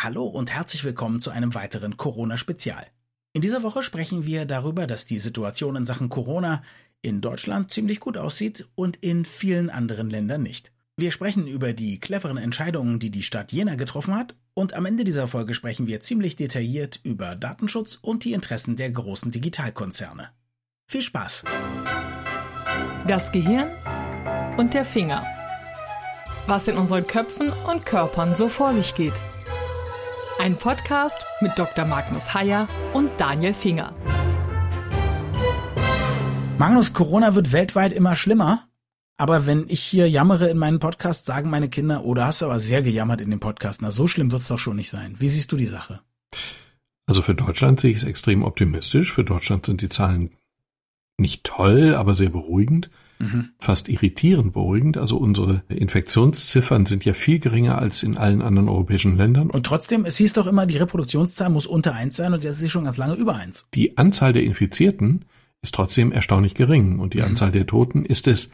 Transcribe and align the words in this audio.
Hallo 0.00 0.26
und 0.26 0.52
herzlich 0.52 0.84
willkommen 0.84 1.18
zu 1.18 1.30
einem 1.30 1.56
weiteren 1.56 1.96
Corona-Spezial. 1.96 2.86
In 3.32 3.42
dieser 3.42 3.64
Woche 3.64 3.82
sprechen 3.82 4.24
wir 4.24 4.44
darüber, 4.44 4.86
dass 4.86 5.06
die 5.06 5.18
Situation 5.18 5.74
in 5.74 5.86
Sachen 5.86 6.08
Corona 6.08 6.62
in 7.02 7.20
Deutschland 7.20 7.72
ziemlich 7.72 7.98
gut 7.98 8.16
aussieht 8.16 8.64
und 8.76 8.96
in 8.98 9.24
vielen 9.24 9.70
anderen 9.70 10.08
Ländern 10.08 10.40
nicht. 10.44 10.70
Wir 10.96 11.10
sprechen 11.10 11.48
über 11.48 11.72
die 11.72 11.98
cleveren 11.98 12.36
Entscheidungen, 12.36 13.00
die 13.00 13.10
die 13.10 13.24
Stadt 13.24 13.50
Jena 13.50 13.74
getroffen 13.74 14.14
hat 14.14 14.36
und 14.54 14.72
am 14.72 14.86
Ende 14.86 15.02
dieser 15.02 15.26
Folge 15.26 15.52
sprechen 15.52 15.88
wir 15.88 16.00
ziemlich 16.00 16.36
detailliert 16.36 17.00
über 17.02 17.34
Datenschutz 17.34 17.98
und 18.00 18.22
die 18.22 18.34
Interessen 18.34 18.76
der 18.76 18.92
großen 18.92 19.32
Digitalkonzerne. 19.32 20.30
Viel 20.86 21.02
Spaß! 21.02 21.42
Das 23.08 23.32
Gehirn 23.32 23.68
und 24.58 24.74
der 24.74 24.84
Finger. 24.84 25.26
Was 26.46 26.68
in 26.68 26.76
unseren 26.76 27.04
Köpfen 27.04 27.52
und 27.68 27.84
Körpern 27.84 28.36
so 28.36 28.48
vor 28.48 28.72
sich 28.72 28.94
geht. 28.94 29.20
Ein 30.40 30.56
Podcast 30.56 31.18
mit 31.40 31.58
Dr. 31.58 31.84
Magnus 31.84 32.32
Heyer 32.32 32.68
und 32.94 33.10
Daniel 33.18 33.52
Finger. 33.52 33.92
Magnus, 36.58 36.92
Corona 36.92 37.34
wird 37.34 37.50
weltweit 37.50 37.92
immer 37.92 38.14
schlimmer. 38.14 38.68
Aber 39.16 39.46
wenn 39.46 39.64
ich 39.68 39.80
hier 39.80 40.08
jammere 40.08 40.48
in 40.48 40.56
meinen 40.56 40.78
Podcast, 40.78 41.26
sagen 41.26 41.50
meine 41.50 41.68
Kinder, 41.68 42.04
oh, 42.04 42.14
da 42.14 42.26
hast 42.26 42.40
du 42.40 42.44
aber 42.44 42.60
sehr 42.60 42.82
gejammert 42.82 43.20
in 43.20 43.30
dem 43.30 43.40
Podcast. 43.40 43.82
Na, 43.82 43.90
so 43.90 44.06
schlimm 44.06 44.30
wird's 44.30 44.46
doch 44.46 44.60
schon 44.60 44.76
nicht 44.76 44.90
sein. 44.90 45.16
Wie 45.18 45.28
siehst 45.28 45.50
du 45.50 45.56
die 45.56 45.66
Sache? 45.66 46.02
Also 47.06 47.20
für 47.20 47.34
Deutschland 47.34 47.80
sehe 47.80 47.90
ich 47.90 47.96
es 47.96 48.04
extrem 48.04 48.44
optimistisch. 48.44 49.12
Für 49.12 49.24
Deutschland 49.24 49.66
sind 49.66 49.82
die 49.82 49.88
Zahlen 49.88 50.30
nicht 51.16 51.42
toll, 51.42 51.96
aber 51.96 52.14
sehr 52.14 52.30
beruhigend. 52.30 52.90
Mhm. 53.18 53.50
Fast 53.58 53.88
irritierend 53.88 54.52
beruhigend. 54.52 54.96
Also 54.96 55.18
unsere 55.18 55.62
Infektionsziffern 55.68 56.86
sind 56.86 57.04
ja 57.04 57.12
viel 57.12 57.38
geringer 57.38 57.78
als 57.78 58.02
in 58.02 58.16
allen 58.16 58.42
anderen 58.42 58.68
europäischen 58.68 59.16
Ländern. 59.16 59.50
Und 59.50 59.66
trotzdem, 59.66 60.04
es 60.04 60.16
hieß 60.16 60.34
doch 60.34 60.46
immer, 60.46 60.66
die 60.66 60.76
Reproduktionszahl 60.76 61.50
muss 61.50 61.66
unter 61.66 61.94
eins 61.94 62.16
sein 62.16 62.32
und 62.32 62.44
jetzt 62.44 62.56
ist 62.56 62.60
sie 62.60 62.70
schon 62.70 62.84
ganz 62.84 62.96
lange 62.96 63.14
über 63.14 63.34
eins. 63.34 63.66
Die 63.74 63.98
Anzahl 63.98 64.32
der 64.32 64.44
Infizierten 64.44 65.24
ist 65.62 65.74
trotzdem 65.74 66.12
erstaunlich 66.12 66.54
gering 66.54 66.98
und 67.00 67.14
die 67.14 67.18
mhm. 67.18 67.24
Anzahl 67.24 67.52
der 67.52 67.66
Toten 67.66 68.04
ist 68.04 68.28
es, 68.28 68.50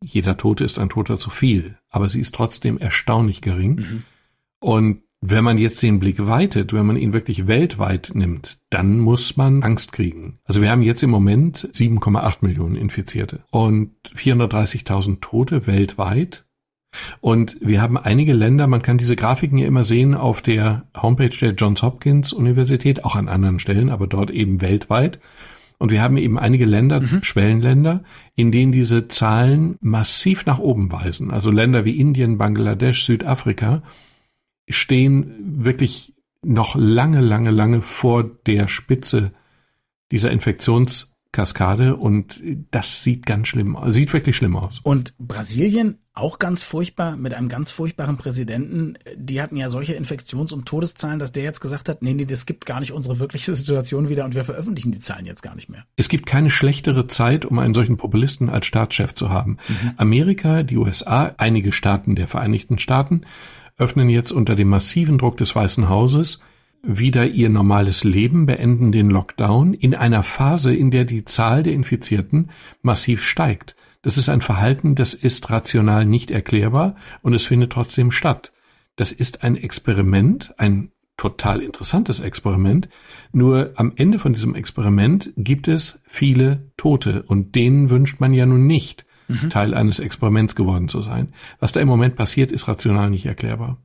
jeder 0.00 0.36
Tote 0.36 0.64
ist 0.64 0.78
ein 0.78 0.90
Toter 0.90 1.18
zu 1.18 1.30
viel, 1.30 1.76
aber 1.90 2.08
sie 2.08 2.20
ist 2.20 2.34
trotzdem 2.34 2.78
erstaunlich 2.78 3.40
gering. 3.40 3.74
Mhm. 3.74 4.02
Und 4.60 5.02
wenn 5.20 5.42
man 5.42 5.58
jetzt 5.58 5.82
den 5.82 5.98
Blick 5.98 6.26
weitet, 6.26 6.72
wenn 6.72 6.86
man 6.86 6.96
ihn 6.96 7.12
wirklich 7.12 7.46
weltweit 7.46 8.12
nimmt, 8.14 8.58
dann 8.70 9.00
muss 9.00 9.36
man 9.36 9.62
Angst 9.62 9.92
kriegen. 9.92 10.38
Also 10.44 10.62
wir 10.62 10.70
haben 10.70 10.82
jetzt 10.82 11.02
im 11.02 11.10
Moment 11.10 11.68
7,8 11.74 12.36
Millionen 12.42 12.76
Infizierte 12.76 13.40
und 13.50 13.92
430.000 14.14 15.20
Tote 15.20 15.66
weltweit. 15.66 16.44
Und 17.20 17.56
wir 17.60 17.82
haben 17.82 17.98
einige 17.98 18.32
Länder, 18.32 18.66
man 18.66 18.80
kann 18.80 18.96
diese 18.96 19.16
Grafiken 19.16 19.58
ja 19.58 19.66
immer 19.66 19.84
sehen 19.84 20.14
auf 20.14 20.40
der 20.40 20.86
Homepage 20.96 21.36
der 21.36 21.52
Johns 21.52 21.82
Hopkins 21.82 22.32
Universität, 22.32 23.04
auch 23.04 23.14
an 23.14 23.28
anderen 23.28 23.58
Stellen, 23.58 23.90
aber 23.90 24.06
dort 24.06 24.30
eben 24.30 24.60
weltweit. 24.62 25.18
Und 25.78 25.92
wir 25.92 26.00
haben 26.00 26.16
eben 26.16 26.38
einige 26.38 26.64
Länder, 26.64 27.00
mhm. 27.00 27.22
Schwellenländer, 27.22 28.02
in 28.34 28.50
denen 28.50 28.72
diese 28.72 29.06
Zahlen 29.08 29.76
massiv 29.80 30.46
nach 30.46 30.58
oben 30.58 30.90
weisen. 30.90 31.30
Also 31.30 31.50
Länder 31.50 31.84
wie 31.84 31.98
Indien, 31.98 32.38
Bangladesch, 32.38 33.04
Südafrika 33.04 33.82
stehen 34.70 35.64
wirklich 35.64 36.14
noch 36.42 36.76
lange, 36.76 37.20
lange, 37.20 37.50
lange 37.50 37.82
vor 37.82 38.24
der 38.24 38.68
Spitze 38.68 39.32
dieser 40.10 40.30
Infektionskaskade 40.30 41.96
und 41.96 42.40
das 42.70 43.02
sieht 43.02 43.26
ganz 43.26 43.48
schlimm, 43.48 43.76
sieht 43.88 44.12
wirklich 44.12 44.36
schlimm 44.36 44.56
aus. 44.56 44.80
Und 44.82 45.14
Brasilien 45.18 45.98
auch 46.14 46.38
ganz 46.38 46.64
furchtbar 46.64 47.16
mit 47.16 47.34
einem 47.34 47.48
ganz 47.48 47.70
furchtbaren 47.70 48.16
Präsidenten. 48.16 48.94
Die 49.14 49.40
hatten 49.40 49.56
ja 49.56 49.70
solche 49.70 49.94
Infektions- 49.94 50.52
und 50.52 50.66
Todeszahlen, 50.66 51.18
dass 51.18 51.32
der 51.32 51.44
jetzt 51.44 51.60
gesagt 51.60 51.88
hat, 51.88 52.02
nee, 52.02 52.14
nee, 52.14 52.24
das 52.24 52.44
gibt 52.44 52.66
gar 52.66 52.80
nicht 52.80 52.92
unsere 52.92 53.18
wirkliche 53.20 53.54
Situation 53.54 54.08
wieder 54.08 54.24
und 54.24 54.34
wir 54.34 54.44
veröffentlichen 54.44 54.90
die 54.90 54.98
Zahlen 54.98 55.26
jetzt 55.26 55.42
gar 55.42 55.54
nicht 55.54 55.68
mehr. 55.68 55.84
Es 55.96 56.08
gibt 56.08 56.26
keine 56.26 56.50
schlechtere 56.50 57.06
Zeit, 57.06 57.44
um 57.44 57.58
einen 57.58 57.74
solchen 57.74 57.96
Populisten 57.96 58.48
als 58.48 58.66
Staatschef 58.66 59.14
zu 59.14 59.30
haben. 59.30 59.58
Mhm. 59.68 59.92
Amerika, 59.96 60.62
die 60.64 60.76
USA, 60.76 61.34
einige 61.38 61.72
Staaten 61.72 62.16
der 62.16 62.26
Vereinigten 62.26 62.78
Staaten 62.78 63.22
öffnen 63.78 64.08
jetzt 64.08 64.32
unter 64.32 64.56
dem 64.56 64.68
massiven 64.68 65.18
Druck 65.18 65.36
des 65.36 65.54
Weißen 65.54 65.88
Hauses 65.88 66.40
wieder 66.82 67.26
ihr 67.26 67.48
normales 67.48 68.04
Leben, 68.04 68.46
beenden 68.46 68.92
den 68.92 69.10
Lockdown 69.10 69.74
in 69.74 69.94
einer 69.94 70.22
Phase, 70.22 70.74
in 70.74 70.90
der 70.90 71.04
die 71.04 71.24
Zahl 71.24 71.62
der 71.62 71.72
Infizierten 71.72 72.50
massiv 72.82 73.24
steigt. 73.24 73.76
Das 74.02 74.16
ist 74.16 74.28
ein 74.28 74.40
Verhalten, 74.40 74.94
das 74.94 75.14
ist 75.14 75.50
rational 75.50 76.04
nicht 76.04 76.30
erklärbar 76.30 76.94
und 77.22 77.34
es 77.34 77.46
findet 77.46 77.72
trotzdem 77.72 78.10
statt. 78.10 78.52
Das 78.96 79.12
ist 79.12 79.42
ein 79.42 79.56
Experiment, 79.56 80.54
ein 80.58 80.92
total 81.16 81.62
interessantes 81.62 82.20
Experiment. 82.20 82.88
Nur 83.32 83.72
am 83.74 83.92
Ende 83.96 84.18
von 84.18 84.32
diesem 84.32 84.54
Experiment 84.54 85.32
gibt 85.36 85.66
es 85.66 86.00
viele 86.06 86.70
Tote 86.76 87.24
und 87.24 87.54
denen 87.56 87.90
wünscht 87.90 88.20
man 88.20 88.32
ja 88.32 88.46
nun 88.46 88.66
nicht 88.66 89.04
mhm. 89.28 89.50
Teil 89.50 89.74
eines 89.74 89.98
Experiments 89.98 90.54
geworden 90.54 90.88
zu 90.88 91.02
sein. 91.02 91.32
Was 91.60 91.72
da 91.72 91.80
im 91.80 91.88
Moment 91.88 92.16
passiert, 92.16 92.50
ist 92.50 92.68
rational 92.68 93.10
nicht 93.10 93.26
erklärbar. 93.26 93.78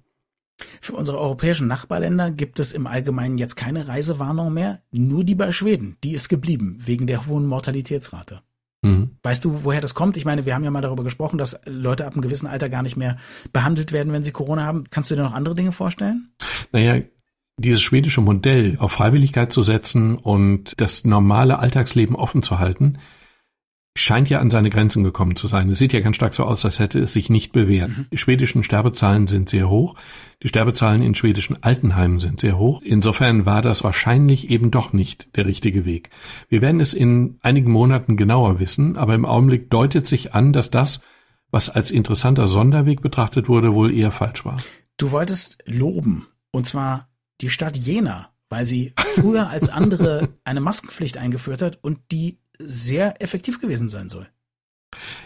Für 0.82 0.94
unsere 0.94 1.20
europäischen 1.20 1.68
Nachbarländer 1.68 2.32
gibt 2.32 2.60
es 2.60 2.74
im 2.74 2.88
Allgemeinen 2.88 3.38
jetzt 3.38 3.56
keine 3.56 3.88
Reisewarnung 3.88 4.54
mehr, 4.54 4.82
nur 4.92 5.24
die 5.24 5.36
bei 5.36 5.52
Schweden, 5.52 5.98
die 6.04 6.14
ist 6.14 6.30
geblieben, 6.30 6.78
wegen 6.80 7.08
der 7.08 7.26
hohen 7.26 7.46
Mortalitätsrate. 7.46 8.42
Mhm. 8.84 9.18
Weißt 9.24 9.44
du, 9.46 9.64
woher 9.64 9.82
das 9.82 9.96
kommt? 9.96 10.18
Ich 10.18 10.26
meine, 10.26 10.46
wir 10.46 10.54
haben 10.54 10.64
ja 10.64 10.72
mal 10.72 10.82
darüber 10.82 11.04
gesprochen, 11.04 11.38
dass 11.38 11.60
Leute 11.66 12.06
ab 12.06 12.14
einem 12.14 12.22
gewissen 12.22 12.48
Alter 12.48 12.70
gar 12.70 12.84
nicht 12.84 12.98
mehr 12.98 13.18
behandelt 13.52 13.94
werden, 13.94 14.14
wenn 14.14 14.24
sie 14.24 14.32
Corona 14.32 14.64
haben. 14.64 14.86
Kannst 14.92 15.10
du 15.10 15.16
dir 15.16 15.24
noch 15.24 15.34
andere 15.34 15.56
Dinge 15.56 15.72
vorstellen? 15.72 16.30
Naja, 16.72 17.02
dieses 17.58 17.82
schwedische 17.82 18.22
Modell 18.22 18.78
auf 18.80 18.92
Freiwilligkeit 18.92 19.54
zu 19.54 19.64
setzen 19.64 20.18
und 20.18 20.74
das 20.78 21.06
normale 21.06 21.60
Alltagsleben 21.60 22.16
offen 22.16 22.44
zu 22.44 22.60
halten, 22.60 22.98
scheint 23.96 24.30
ja 24.30 24.40
an 24.40 24.50
seine 24.50 24.70
Grenzen 24.70 25.04
gekommen 25.04 25.36
zu 25.36 25.48
sein. 25.48 25.70
Es 25.70 25.78
sieht 25.78 25.94
ja 25.94 26.00
ganz 26.00 26.16
stark 26.16 26.34
so 26.34 26.44
aus, 26.46 26.66
als 26.66 26.80
hätte 26.80 27.00
es 27.00 27.14
sich 27.14 27.30
nicht 27.30 27.52
bewährt. 27.52 27.90
Mhm. 27.90 28.06
Die 28.12 28.18
schwedischen 28.18 28.64
Sterbezahlen 28.64 29.28
sind 29.28 29.50
sehr 29.50 29.70
hoch. 29.70 29.96
Die 30.42 30.48
Sterbezahlen 30.48 31.04
in 31.04 31.14
schwedischen 31.14 31.62
Altenheimen 31.62 32.20
sind 32.20 32.40
sehr 32.40 32.58
hoch. 32.58 32.82
Insofern 32.84 33.46
war 33.46 33.62
das 33.62 33.84
wahrscheinlich 33.84 34.50
eben 34.50 34.72
doch 34.72 34.94
nicht 34.94 35.36
der 35.36 35.46
richtige 35.46 35.86
Weg. 35.86 36.10
Wir 36.50 36.62
werden 36.62 36.82
es 36.82 36.94
in 36.94 37.38
einigen 37.44 37.72
Monaten 37.72 38.18
genauer 38.18 38.60
wissen, 38.60 38.98
aber 38.98 39.14
im 39.14 39.26
Augenblick 39.26 39.70
deutet 39.70 40.08
sich 40.08 40.34
an, 40.34 40.54
dass 40.54 40.72
das, 40.72 41.02
was 41.52 41.70
als 41.70 41.92
interessanter 41.92 42.48
Sonderweg 42.48 43.02
betrachtet 43.02 43.48
wurde, 43.48 43.74
wohl 43.74 43.94
eher 43.94 44.12
falsch 44.12 44.44
war. 44.44 44.58
Du 44.98 45.12
wolltest 45.12 45.60
loben, 45.66 46.28
und 46.52 46.66
zwar 46.66 47.10
die 47.42 47.50
Stadt 47.52 47.78
Jena, 47.78 48.30
weil 48.50 48.66
sie 48.66 48.94
früher 49.16 49.50
als 49.50 49.70
andere 49.70 50.30
eine 50.44 50.62
Maskenpflicht 50.62 51.18
eingeführt 51.18 51.62
hat 51.62 51.80
und 51.82 52.00
die 52.12 52.40
sehr 52.60 53.22
effektiv 53.22 53.60
gewesen 53.60 53.90
sein 53.90 54.10
soll. 54.10 54.28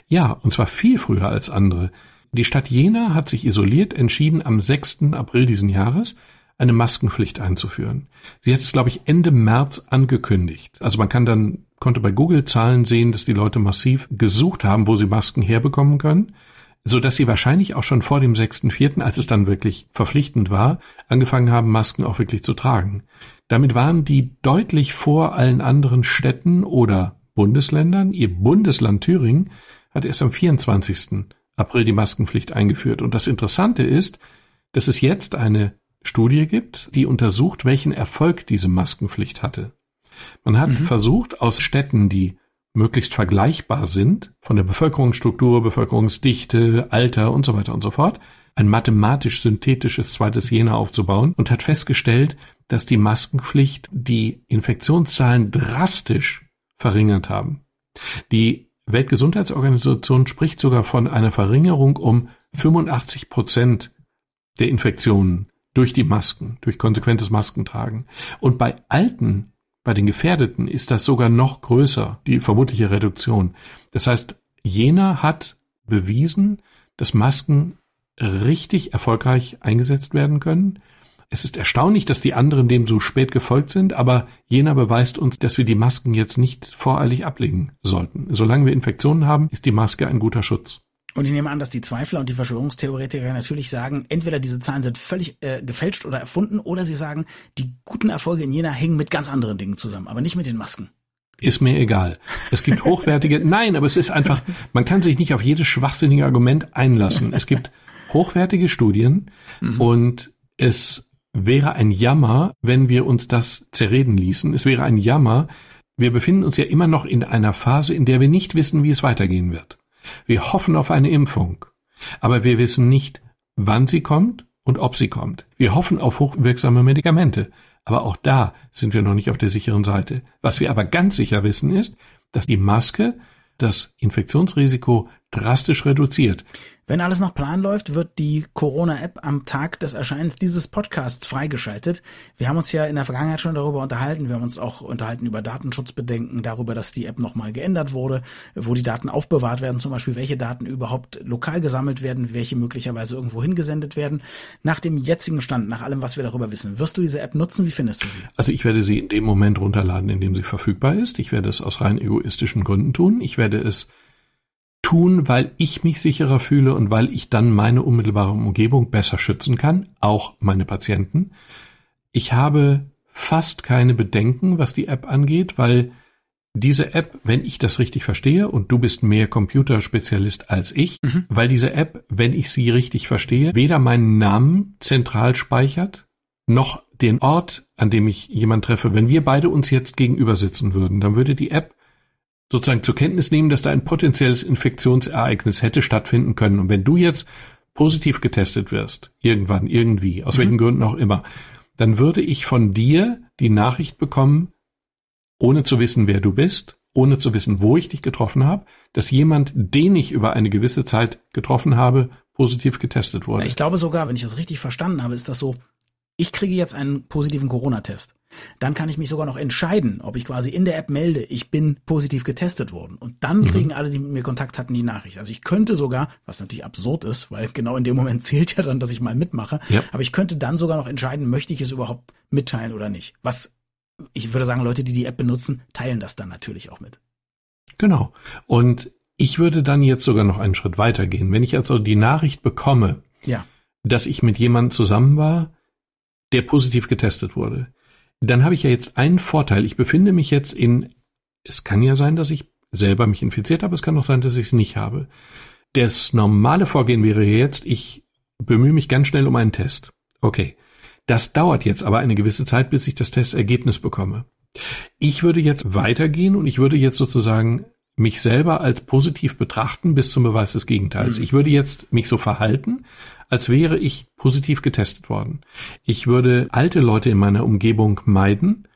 Ja, 0.08 0.32
und 0.32 0.54
zwar 0.54 0.68
viel 0.68 0.98
früher 0.98 1.28
als 1.28 1.50
andere. 1.50 1.92
Die 2.32 2.44
Stadt 2.44 2.70
Jena 2.70 3.14
hat 3.14 3.30
sich 3.30 3.46
isoliert 3.46 3.94
entschieden, 3.94 4.46
am 4.46 4.62
6. 4.62 5.14
April 5.14 5.46
diesen 5.46 5.70
Jahres 5.70 6.16
eine 6.58 6.74
Maskenpflicht 6.74 7.40
einzuführen. 7.40 8.08
Sie 8.42 8.54
hat 8.54 8.62
es, 8.62 8.72
glaube 8.72 8.90
ich, 8.90 9.02
Ende 9.06 9.32
März 9.32 9.86
angekündigt. 9.90 10.82
Also 10.82 10.98
man 10.98 11.10
kann 11.10 11.26
dann, 11.26 11.66
konnte 11.80 12.00
bei 12.00 12.12
Google 12.12 12.46
Zahlen 12.46 12.86
sehen, 12.86 13.12
dass 13.12 13.26
die 13.26 13.34
Leute 13.34 13.60
massiv 13.60 14.08
gesucht 14.12 14.64
haben, 14.64 14.88
wo 14.88 14.96
sie 14.96 15.06
Masken 15.06 15.42
herbekommen 15.42 16.00
können, 16.00 16.34
so 16.84 17.00
dass 17.00 17.16
sie 17.16 17.28
wahrscheinlich 17.28 17.76
auch 17.76 17.84
schon 17.84 18.02
vor 18.02 18.20
dem 18.20 18.34
6.4., 18.34 19.02
als 19.02 19.18
es 19.18 19.28
dann 19.28 19.46
wirklich 19.46 19.88
verpflichtend 19.94 20.50
war, 20.50 20.80
angefangen 21.08 21.52
haben, 21.52 21.70
Masken 21.70 22.04
auch 22.04 22.18
wirklich 22.18 22.44
zu 22.44 22.54
tragen. 22.54 23.04
Damit 23.48 23.76
waren 23.76 24.04
die 24.04 24.36
deutlich 24.42 24.94
vor 24.94 25.36
allen 25.36 25.62
anderen 25.62 26.04
Städten 26.04 26.64
oder 26.64 27.17
Bundesländern. 27.38 28.14
Ihr 28.14 28.34
Bundesland 28.34 29.04
Thüringen 29.04 29.52
hat 29.92 30.06
erst 30.06 30.24
am 30.24 30.32
24. 30.32 31.26
April 31.56 31.86
die 31.86 31.94
Maskenpflicht 31.94 32.52
eingeführt. 32.52 33.04
Und 33.04 33.14
das 33.14 33.28
Interessante 33.28 33.84
ist, 33.84 34.18
dass 34.72 34.88
es 34.88 35.02
jetzt 35.02 35.36
eine 35.36 35.76
Studie 36.02 36.48
gibt, 36.48 36.90
die 36.96 37.06
untersucht, 37.06 37.64
welchen 37.64 37.92
Erfolg 37.92 38.48
diese 38.48 38.68
Maskenpflicht 38.68 39.44
hatte. 39.44 39.74
Man 40.44 40.60
hat 40.60 40.72
mhm. 40.72 40.86
versucht, 40.86 41.40
aus 41.40 41.62
Städten, 41.62 42.10
die 42.10 42.40
möglichst 42.74 43.14
vergleichbar 43.14 43.86
sind, 43.86 44.34
von 44.42 44.56
der 44.56 44.64
Bevölkerungsstruktur, 44.64 45.62
Bevölkerungsdichte, 45.62 46.88
Alter 46.90 47.32
und 47.32 47.46
so 47.46 47.56
weiter 47.56 47.76
und 47.76 47.84
so 47.84 47.92
fort, 47.92 48.20
ein 48.56 48.68
mathematisch-synthetisches 48.68 50.12
zweites 50.14 50.50
Jena 50.50 50.74
aufzubauen 50.74 51.36
und 51.38 51.52
hat 51.52 51.62
festgestellt, 51.62 52.36
dass 52.68 52.88
die 52.88 52.98
Maskenpflicht 52.98 53.90
die 53.92 54.44
Infektionszahlen 54.48 55.52
drastisch 55.52 56.47
verringert 56.78 57.30
haben. 57.30 57.66
Die 58.32 58.70
Weltgesundheitsorganisation 58.86 60.28
spricht 60.28 60.60
sogar 60.60 60.84
von 60.84 61.08
einer 61.08 61.32
Verringerung 61.32 61.98
um 61.98 62.30
85 62.54 63.30
Prozent 63.30 63.92
der 64.60 64.70
Infektionen 64.70 65.50
durch 65.74 65.94
die 65.94 66.04
Masken, 66.04 66.58
durch 66.62 66.78
konsequentes 66.78 67.30
Maskentragen. 67.30 68.08
Und 68.40 68.58
bei 68.58 68.78
Alten, 68.90 69.52
bei 69.84 69.94
den 69.94 70.06
Gefährdeten 70.06 70.68
ist 70.68 70.90
das 70.90 71.06
sogar 71.06 71.30
noch 71.30 71.62
größer, 71.62 72.20
die 72.26 72.40
vermutliche 72.40 72.90
Reduktion. 72.90 73.56
Das 73.92 74.08
heißt, 74.08 74.36
Jena 74.64 75.22
hat 75.22 75.58
bewiesen, 75.86 76.62
dass 76.96 77.14
Masken 77.14 77.78
richtig 78.20 78.94
erfolgreich 78.94 79.58
eingesetzt 79.62 80.14
werden 80.14 80.40
können 80.40 80.80
Es 81.30 81.44
ist 81.44 81.58
erstaunlich, 81.58 82.06
dass 82.06 82.22
die 82.22 82.34
anderen 82.34 82.68
dem 82.68 82.88
so 82.88 83.00
spät 83.00 83.32
gefolgt 83.32 83.70
sind, 83.70 83.92
aber 83.94 84.28
jener 84.48 84.76
beweist 84.76 85.18
uns, 85.18 85.38
dass 85.40 85.58
wir 85.58 85.66
die 85.66 85.76
Masken 85.76 86.14
jetzt 86.14 86.38
nicht 86.38 86.66
voreilig 86.66 87.26
ablegen 87.26 87.74
sollten. 87.84 88.28
Solange 88.30 88.66
wir 88.66 88.74
Infektionen 88.74 89.26
haben, 89.26 89.50
ist 89.52 89.66
die 89.66 89.72
Maske 89.72 90.08
ein 90.08 90.20
guter 90.20 90.42
Schutz. 90.42 90.82
Und 91.16 91.26
ich 91.26 91.32
nehme 91.32 91.50
an, 91.50 91.60
dass 91.60 91.72
die 91.72 91.82
Zweifler 91.82 92.20
und 92.20 92.30
die 92.30 92.34
Verschwörungstheoretiker 92.34 93.34
natürlich 93.34 93.70
sagen, 93.70 94.06
entweder 94.08 94.40
diese 94.40 94.60
Zahlen 94.60 94.84
sind 94.84 94.98
völlig 95.00 95.38
äh, 95.42 95.64
gefälscht 95.64 96.06
oder 96.06 96.20
erfunden, 96.20 96.60
oder 96.60 96.86
sie 96.86 96.94
sagen, 96.94 97.26
die 97.58 97.74
guten 97.86 98.10
Erfolge 98.10 98.44
in 98.44 98.54
Jena 98.54 98.70
hängen 98.70 98.98
mit 98.98 99.10
ganz 99.10 99.28
anderen 99.28 99.58
Dingen 99.58 99.78
zusammen, 99.78 100.08
aber 100.08 100.22
nicht 100.22 100.36
mit 100.36 100.46
den 100.46 100.58
Masken. 100.58 100.92
Ist 101.40 101.60
mir 101.60 101.78
egal. 101.78 102.20
Es 102.52 102.64
gibt 102.64 102.86
hochwertige, 102.86 103.40
nein, 103.44 103.76
aber 103.76 103.88
es 103.88 103.98
ist 103.98 104.12
einfach, 104.12 104.42
man 104.74 104.86
kann 104.86 105.02
sich 105.02 105.18
nicht 105.18 105.34
auf 105.34 105.42
jedes 105.42 105.68
schwachsinnige 105.68 106.24
Argument 106.24 106.76
einlassen. 106.76 107.34
Es 107.34 107.48
gibt 107.48 107.72
hochwertige 108.14 108.70
Studien 108.70 109.32
mhm. 109.60 109.82
und 109.82 110.34
es 110.58 111.07
wäre 111.46 111.74
ein 111.74 111.92
Jammer, 111.92 112.54
wenn 112.62 112.90
wir 112.90 113.06
uns 113.06 113.28
das 113.28 113.68
zerreden 113.72 114.18
ließen. 114.18 114.54
Es 114.54 114.66
wäre 114.66 114.84
ein 114.84 114.98
Jammer. 114.98 115.48
Wir 115.96 116.12
befinden 116.12 116.44
uns 116.44 116.58
ja 116.58 116.66
immer 116.66 116.88
noch 116.88 117.06
in 117.06 117.24
einer 117.24 117.54
Phase, 117.54 117.94
in 117.94 118.06
der 118.06 118.20
wir 118.20 118.28
nicht 118.28 118.56
wissen, 118.56 118.84
wie 118.84 118.90
es 118.90 119.04
weitergehen 119.04 119.52
wird. 119.52 119.78
Wir 120.26 120.54
hoffen 120.54 120.76
auf 120.76 120.92
eine 120.92 121.10
Impfung, 121.10 121.66
aber 122.22 122.44
wir 122.44 122.58
wissen 122.58 122.90
nicht, 122.90 123.22
wann 123.56 123.88
sie 123.88 124.02
kommt 124.02 124.46
und 124.64 124.80
ob 124.80 124.96
sie 124.96 125.10
kommt. 125.10 125.46
Wir 125.58 125.76
hoffen 125.76 126.00
auf 126.00 126.20
hochwirksame 126.20 126.84
Medikamente, 126.84 127.52
aber 127.86 128.04
auch 128.04 128.16
da 128.16 128.54
sind 128.72 128.94
wir 128.94 129.02
noch 129.02 129.14
nicht 129.14 129.30
auf 129.30 129.38
der 129.38 129.50
sicheren 129.50 129.84
Seite. 129.84 130.22
Was 130.42 130.60
wir 130.60 130.70
aber 130.70 130.86
ganz 130.86 131.16
sicher 131.16 131.44
wissen 131.44 131.76
ist, 131.76 131.98
dass 132.32 132.46
die 132.46 132.58
Maske 132.58 133.18
das 133.58 133.94
Infektionsrisiko 133.98 135.10
drastisch 135.40 135.86
reduziert. 135.86 136.44
Wenn 136.90 137.02
alles 137.02 137.20
nach 137.20 137.34
Plan 137.34 137.62
läuft, 137.62 137.96
wird 137.96 138.18
die 138.18 138.46
Corona-App 138.54 139.20
am 139.22 139.44
Tag 139.44 139.78
des 139.82 139.94
Erscheinens 139.94 140.38
dieses 140.38 140.70
Podcasts 140.70 141.28
freigeschaltet. 141.28 142.02
Wir 142.38 142.48
haben 142.48 142.56
uns 142.56 142.72
ja 142.72 142.86
in 142.86 142.96
der 142.96 143.04
Vergangenheit 143.04 143.42
schon 143.42 143.56
darüber 143.56 143.84
unterhalten. 143.84 144.30
Wir 144.30 144.36
haben 144.36 144.44
uns 144.44 144.58
auch 144.58 144.80
unterhalten 144.80 145.26
über 145.26 145.42
Datenschutzbedenken, 145.42 146.44
darüber, 146.44 146.76
dass 146.76 146.94
die 146.94 147.06
App 147.06 147.20
nochmal 147.20 147.52
geändert 147.52 147.92
wurde, 147.92 148.24
wo 148.56 148.74
die 148.74 148.84
Daten 148.84 149.10
aufbewahrt 149.10 149.60
werden, 149.60 149.80
zum 149.80 149.92
Beispiel 149.92 150.16
welche 150.16 150.38
Daten 150.38 150.66
überhaupt 150.66 151.20
lokal 151.26 151.60
gesammelt 151.60 152.02
werden, 152.04 152.34
welche 152.34 152.56
möglicherweise 152.56 153.16
irgendwo 153.16 153.44
hingesendet 153.44 153.98
werden. 153.98 154.22
Nach 154.64 154.80
dem 154.80 154.98
jetzigen 154.98 155.42
Stand, 155.42 155.68
nach 155.68 155.82
allem, 155.82 156.02
was 156.02 156.16
wir 156.16 156.24
darüber 156.24 156.54
wissen, 156.54 156.80
wirst 156.80 156.96
du 156.96 157.02
diese 157.02 157.20
App 157.20 157.36
nutzen? 157.36 157.66
Wie 157.66 157.72
findest 157.72 158.06
du 158.06 158.08
sie? 158.08 158.22
Also 158.38 158.54
ich 158.54 158.64
werde 158.64 158.84
sie 158.84 158.98
in 158.98 159.10
dem 159.10 159.26
Moment 159.26 159.60
runterladen, 159.60 160.08
in 160.08 160.22
dem 160.22 160.36
sie 160.36 160.44
verfügbar 160.44 160.96
ist. 160.96 161.20
Ich 161.20 161.34
werde 161.34 161.50
es 161.50 161.60
aus 161.62 161.82
rein 161.82 162.00
egoistischen 162.00 162.64
Gründen 162.64 162.94
tun. 162.94 163.20
Ich 163.20 163.38
werde 163.38 163.58
es 163.58 163.90
tun, 164.88 165.28
weil 165.28 165.52
ich 165.58 165.84
mich 165.84 166.00
sicherer 166.00 166.40
fühle 166.40 166.74
und 166.74 166.90
weil 166.90 167.12
ich 167.12 167.30
dann 167.30 167.52
meine 167.52 167.84
unmittelbare 167.84 168.32
Umgebung 168.32 168.90
besser 168.90 169.18
schützen 169.18 169.58
kann, 169.58 169.90
auch 170.00 170.36
meine 170.40 170.64
Patienten. 170.64 171.32
Ich 172.14 172.32
habe 172.32 172.86
fast 173.10 173.64
keine 173.64 173.94
Bedenken, 173.94 174.60
was 174.60 174.74
die 174.74 174.88
App 174.88 175.06
angeht, 175.06 175.58
weil 175.58 175.92
diese 176.54 176.94
App, 176.94 177.20
wenn 177.26 177.44
ich 177.44 177.60
das 177.60 177.80
richtig 177.80 178.06
verstehe, 178.06 178.48
und 178.48 178.72
du 178.72 178.80
bist 178.80 179.04
mehr 179.04 179.28
Computerspezialist 179.28 180.50
als 180.52 180.72
ich, 180.72 181.00
mhm. 181.02 181.26
weil 181.28 181.50
diese 181.50 181.74
App, 181.74 182.06
wenn 182.08 182.32
ich 182.32 182.50
sie 182.50 182.70
richtig 182.70 183.10
verstehe, 183.10 183.54
weder 183.56 183.80
meinen 183.80 184.18
Namen 184.18 184.78
zentral 184.80 185.36
speichert, 185.36 186.08
noch 186.48 186.82
den 187.02 187.20
Ort, 187.20 187.68
an 187.76 187.90
dem 187.90 188.08
ich 188.08 188.30
jemand 188.30 188.64
treffe. 188.64 188.94
Wenn 188.94 189.10
wir 189.10 189.26
beide 189.26 189.50
uns 189.50 189.70
jetzt 189.70 189.98
gegenüber 189.98 190.38
sitzen 190.38 190.74
würden, 190.74 191.02
dann 191.02 191.18
würde 191.18 191.36
die 191.36 191.52
App 191.52 191.76
sozusagen 192.52 192.84
zur 192.84 192.96
Kenntnis 192.96 193.32
nehmen, 193.32 193.50
dass 193.50 193.62
da 193.62 193.72
ein 193.72 193.84
potenzielles 193.84 194.44
Infektionsereignis 194.44 195.62
hätte 195.62 195.82
stattfinden 195.82 196.36
können. 196.36 196.60
Und 196.60 196.70
wenn 196.70 196.84
du 196.84 196.96
jetzt 196.96 197.28
positiv 197.74 198.22
getestet 198.22 198.72
wirst, 198.72 199.12
irgendwann, 199.20 199.68
irgendwie, 199.68 200.24
aus 200.24 200.36
mhm. 200.36 200.40
welchen 200.40 200.58
Gründen 200.58 200.84
auch 200.84 200.96
immer, 200.96 201.24
dann 201.76 201.98
würde 201.98 202.22
ich 202.22 202.46
von 202.46 202.74
dir 202.74 203.22
die 203.40 203.50
Nachricht 203.50 203.98
bekommen, 203.98 204.54
ohne 205.40 205.64
zu 205.64 205.80
wissen, 205.80 206.08
wer 206.08 206.20
du 206.20 206.34
bist, 206.34 206.78
ohne 206.94 207.20
zu 207.20 207.34
wissen, 207.34 207.62
wo 207.62 207.78
ich 207.78 207.90
dich 207.90 208.02
getroffen 208.02 208.44
habe, 208.44 208.66
dass 208.94 209.12
jemand, 209.12 209.54
den 209.56 209.96
ich 209.96 210.12
über 210.12 210.34
eine 210.34 210.50
gewisse 210.50 210.84
Zeit 210.84 211.20
getroffen 211.32 211.78
habe, 211.78 212.10
positiv 212.34 212.80
getestet 212.80 213.28
wurde. 213.28 213.46
Ich 213.46 213.56
glaube 213.56 213.78
sogar, 213.78 214.08
wenn 214.08 214.16
ich 214.16 214.24
das 214.24 214.38
richtig 214.38 214.60
verstanden 214.60 215.04
habe, 215.04 215.14
ist 215.14 215.30
das 215.30 215.38
so, 215.38 215.56
ich 216.16 216.32
kriege 216.32 216.56
jetzt 216.56 216.74
einen 216.74 217.08
positiven 217.08 217.50
Corona-Test. 217.50 218.16
Dann 218.60 218.74
kann 218.74 218.90
ich 218.90 218.98
mich 218.98 219.10
sogar 219.10 219.26
noch 219.26 219.38
entscheiden, 219.38 220.02
ob 220.02 220.16
ich 220.18 220.26
quasi 220.26 220.50
in 220.50 220.66
der 220.66 220.78
App 220.78 220.90
melde, 220.90 221.24
ich 221.24 221.50
bin 221.50 221.78
positiv 221.86 222.24
getestet 222.24 222.72
worden. 222.72 222.98
Und 222.98 223.24
dann 223.24 223.40
mhm. 223.40 223.46
kriegen 223.46 223.74
alle, 223.74 223.90
die 223.90 224.00
mit 224.00 224.12
mir 224.12 224.24
Kontakt 224.24 224.58
hatten, 224.58 224.74
die 224.74 224.84
Nachricht. 224.84 225.18
Also 225.18 225.32
ich 225.32 225.42
könnte 225.42 225.76
sogar, 225.76 226.10
was 226.26 226.40
natürlich 226.40 226.66
absurd 226.66 227.06
ist, 227.06 227.32
weil 227.32 227.50
genau 227.50 227.78
in 227.78 227.84
dem 227.84 227.96
Moment 227.96 228.24
zählt 228.26 228.56
ja 228.58 228.64
dann, 228.64 228.80
dass 228.80 228.92
ich 228.92 229.02
mal 229.02 229.16
mitmache, 229.16 229.60
ja. 229.70 229.84
aber 229.92 230.02
ich 230.02 230.12
könnte 230.12 230.36
dann 230.38 230.58
sogar 230.58 230.78
noch 230.78 230.88
entscheiden, 230.88 231.30
möchte 231.30 231.54
ich 231.54 231.62
es 231.62 231.72
überhaupt 231.72 232.14
mitteilen 232.30 232.74
oder 232.74 232.90
nicht. 232.90 233.16
Was 233.24 233.54
ich 234.14 234.34
würde 234.34 234.46
sagen, 234.46 234.62
Leute, 234.62 234.84
die 234.84 234.94
die 234.94 235.06
App 235.06 235.18
benutzen, 235.18 235.62
teilen 235.74 236.00
das 236.00 236.16
dann 236.16 236.30
natürlich 236.30 236.72
auch 236.72 236.80
mit. 236.80 237.00
Genau. 237.78 238.14
Und 238.46 238.92
ich 239.18 239.40
würde 239.40 239.64
dann 239.64 239.82
jetzt 239.82 240.04
sogar 240.04 240.24
noch 240.24 240.38
einen 240.38 240.56
Schritt 240.56 240.78
weitergehen. 240.78 241.32
Wenn 241.32 241.44
ich 241.44 241.56
also 241.56 241.80
die 241.80 241.96
Nachricht 241.96 242.44
bekomme, 242.44 243.02
ja. 243.24 243.46
dass 243.84 244.06
ich 244.06 244.22
mit 244.22 244.38
jemandem 244.38 244.72
zusammen 244.72 245.18
war, 245.18 245.52
der 246.32 246.44
positiv 246.44 246.88
getestet 246.88 247.36
wurde, 247.36 247.68
dann 248.22 248.44
habe 248.44 248.56
ich 248.56 248.64
ja 248.64 248.70
jetzt 248.70 248.98
einen 248.98 249.20
Vorteil. 249.20 249.66
Ich 249.66 249.78
befinde 249.78 250.12
mich 250.12 250.32
jetzt 250.32 250.54
in, 250.54 250.96
es 251.44 251.64
kann 251.64 251.84
ja 251.84 251.96
sein, 251.96 252.16
dass 252.16 252.32
ich 252.32 252.52
selber 252.72 253.08
mich 253.08 253.22
infiziert 253.22 253.64
habe, 253.64 253.76
es 253.76 253.82
kann 253.82 253.98
auch 253.98 254.04
sein, 254.04 254.22
dass 254.22 254.38
ich 254.38 254.48
es 254.48 254.54
nicht 254.54 254.78
habe. 254.78 255.08
Das 255.74 256.14
normale 256.14 256.66
Vorgehen 256.66 257.04
wäre 257.04 257.24
jetzt, 257.24 257.66
ich 257.66 258.04
bemühe 258.44 258.74
mich 258.74 258.90
ganz 258.90 259.08
schnell 259.08 259.28
um 259.28 259.36
einen 259.36 259.52
Test. 259.52 259.92
Okay. 260.22 260.56
Das 261.06 261.32
dauert 261.32 261.64
jetzt 261.64 261.84
aber 261.84 262.00
eine 262.00 262.16
gewisse 262.16 262.46
Zeit, 262.46 262.70
bis 262.70 262.86
ich 262.88 262.96
das 262.96 263.12
Testergebnis 263.12 263.80
bekomme. 263.80 264.26
Ich 265.00 265.24
würde 265.24 265.40
jetzt 265.40 265.74
weitergehen 265.74 266.36
und 266.36 266.48
ich 266.48 266.60
würde 266.60 266.76
jetzt 266.76 266.98
sozusagen 266.98 267.66
mich 267.98 268.22
selber 268.22 268.62
als 268.62 268.82
positiv 268.82 269.38
betrachten 269.38 269.96
bis 269.96 270.12
zum 270.12 270.24
Beweis 270.24 270.54
des 270.54 270.66
Gegenteils. 270.66 271.18
Mhm. 271.18 271.24
Ich 271.24 271.34
würde 271.34 271.50
jetzt 271.50 271.92
mich 271.92 272.08
so 272.08 272.18
verhalten, 272.18 272.86
als 273.28 273.50
wäre 273.50 273.78
ich 273.78 274.06
positiv 274.16 274.62
getestet 274.62 275.10
worden. 275.10 275.42
Ich 275.84 276.08
würde 276.08 276.48
alte 276.52 276.80
Leute 276.80 277.10
in 277.10 277.18
meiner 277.18 277.44
Umgebung 277.44 278.00
meiden. 278.06 278.68